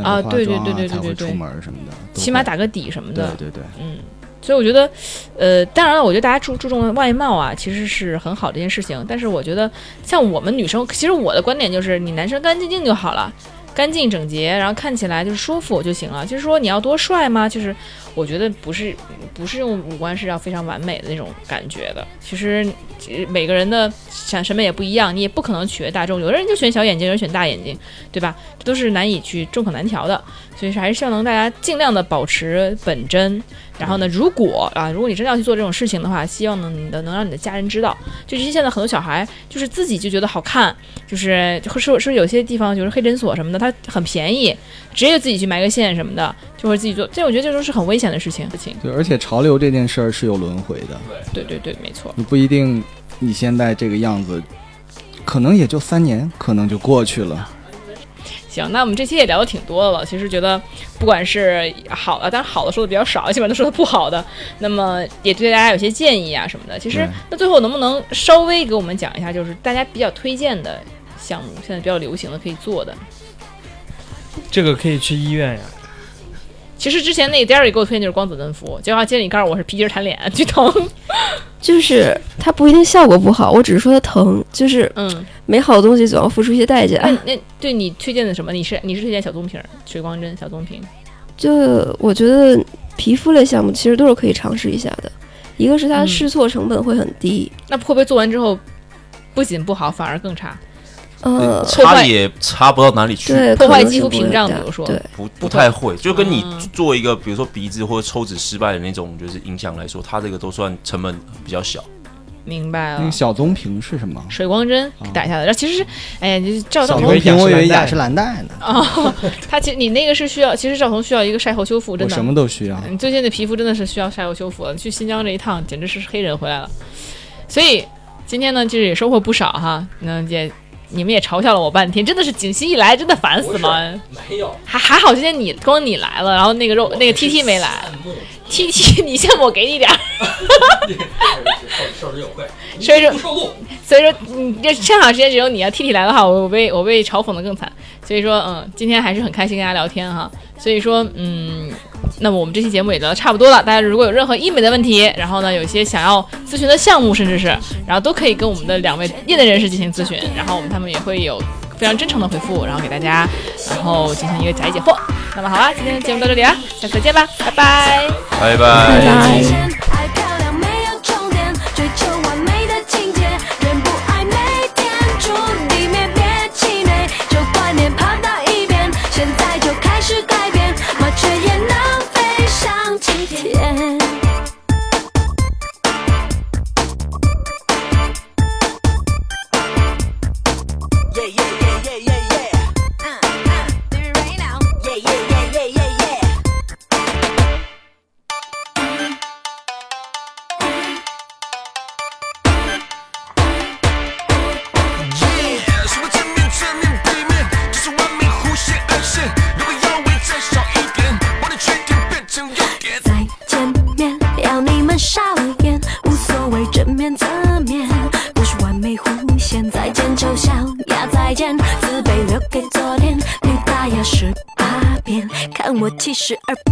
[0.03, 3.29] 啊对对对对对对对出门什么的，起码打个底什么的。
[3.37, 3.99] 对对对，嗯，
[4.41, 4.91] 所以我觉得，
[5.39, 9.05] 呃，当然了，我觉得大家注注重外貌啊，其实是很好的一件事情。
[9.09, 9.71] 但是我觉得，
[10.03, 13.33] 像我们女生，其实我的观点就是，你男生干干净净就好了，
[13.75, 16.25] 干净整洁，然后看起来就是舒服就行了。
[16.25, 17.49] 就是说你要多帅吗？
[17.49, 17.75] 就是
[18.15, 18.95] 我觉得不是，
[19.35, 22.07] 不是用五官是要非常完美的那种感觉的。
[22.21, 22.65] 其实
[23.29, 26.21] 每个人的审审美也不一样，你也不可能取悦大众。
[26.21, 27.77] 有的人就选小眼睛，有人选大眼睛，
[28.13, 28.35] 对吧？
[28.59, 30.23] 这都是难以去众口难调的。
[30.57, 33.43] 所以还是希望能大家尽量的保持本真。
[33.79, 37.97] 然后呢，如果啊，如果你真的要去做这种事情的话，希望呢你的能让你的家人知道。
[38.27, 40.75] 就其实现在很多小孩就是自己就觉得好看，
[41.07, 44.57] 就是或是是有些地方就是黑诊所什么的，它很便宜，
[44.93, 47.07] 直接就自己去埋个线什么的，就会自己做。
[47.13, 48.35] 这我觉得这都是很危险的事情。
[48.51, 50.99] 事情，对，而且潮流这件事儿是有轮回的，
[51.33, 52.11] 对对对，没错。
[52.17, 52.83] 你不一定
[53.19, 54.43] 你现在这个样子，
[55.25, 57.49] 可能也就三年，可能就过去了。
[58.55, 60.05] 行，那我们这期也聊的挺多的了。
[60.07, 60.61] 其实觉得
[60.99, 64.25] 不管是好的，当然好的说的比较少， 基本都说的不好的。
[64.61, 66.79] 那么也对大家有些建议啊什么的。
[66.79, 70.81] 其实那最后能不能稍微给我们讲一下，就是大家比较推荐的
[71.19, 72.95] 项目，现在比较流行的可以做的？
[74.51, 75.61] 这个可以去医院呀。
[76.77, 80.71] 其实之前那个 Darry 给我推荐就是光子嫩肤，结果他接你告诉我是皮筋儿弹脸， 巨疼。
[81.65, 87.01] 就是它不一定效果不好，我只是说它疼，就是嗯，美好的东西总要付出一些代价。
[87.03, 88.53] 那那对你推荐的什么？
[88.53, 90.83] 你是你是推荐小棕瓶儿、水光针、小棕瓶？
[91.39, 91.51] 就
[91.99, 92.63] 我觉得
[92.99, 95.11] 皮肤类项目其实都是可以尝试一下的，
[95.57, 98.59] 一个是它嗯试错成本会很低，那会不会做完之后
[99.33, 100.55] 不仅不好，反而更差？
[101.25, 105.97] 呃，差也差不到哪里去，对，破坏肌肤屏障比如说对，不不太会。
[105.97, 111.83] 就跟你嗯做一个，比如说鼻子或者抽脂失败的那种，就是影响来说，它这个都算成本比较小。
[112.47, 113.11] 明白了那个。
[113.11, 114.23] 小棕瓶是什么？
[114.29, 115.87] 水光针打下来，然后其实是，
[116.21, 119.15] 哎呀，你赵赵小彤棕瓶我以为雅诗兰黛呢，哦，
[119.49, 122.23] 他其实你那个是需要，其实赵彤需要一个晒后修复，真的什。
[122.23, 122.79] 么都需要。
[122.87, 126.71] 你最近的皮肤真的是需要晒后修复了，去新疆这一趟简直是黑人回来了。
[127.49, 127.83] 所以
[128.27, 129.87] 今天呢，其实也收获不少哈。
[130.01, 130.51] 那也
[130.95, 134.01] 你们也嘲笑了我半天，真的是景熙一来真的烦死了。
[134.29, 137.69] 没有，还还好今天你光你来了，然后那个肉那个 T T 没来
[138.49, 139.99] ，T T 你先我给你点儿，
[142.01, 142.45] 受之有愧，
[142.81, 143.55] 所以说。
[143.87, 147.71] 所以说，你这现场时间只有你要 T T 来的话，我我被我被嘲讽的更惨。
[148.03, 150.31] 所以说，嗯，今天还是很开心跟大家聊天哈。
[150.59, 151.71] 所以说，嗯，
[152.21, 153.63] 那么我们这期节目也聊得差不多了。
[153.63, 157.49] 大家如果有任何医美的问题，然后呢，有一些想要咨询的项目，甚至是，
[157.87, 161.39] 然后都可以跟我们的两位业内人士进行咨询，然后我们他们也会有
[161.79, 163.29] 非常真诚的回复，然后给大家，
[163.71, 164.97] 然后进行一个答疑解惑。
[165.37, 168.09] 那么好啦，今天的节目到这里啊，下次再见吧，拜拜。
[168.41, 168.57] 拜拜。
[168.57, 169.94] 拜拜。
[225.99, 226.64] 七十二。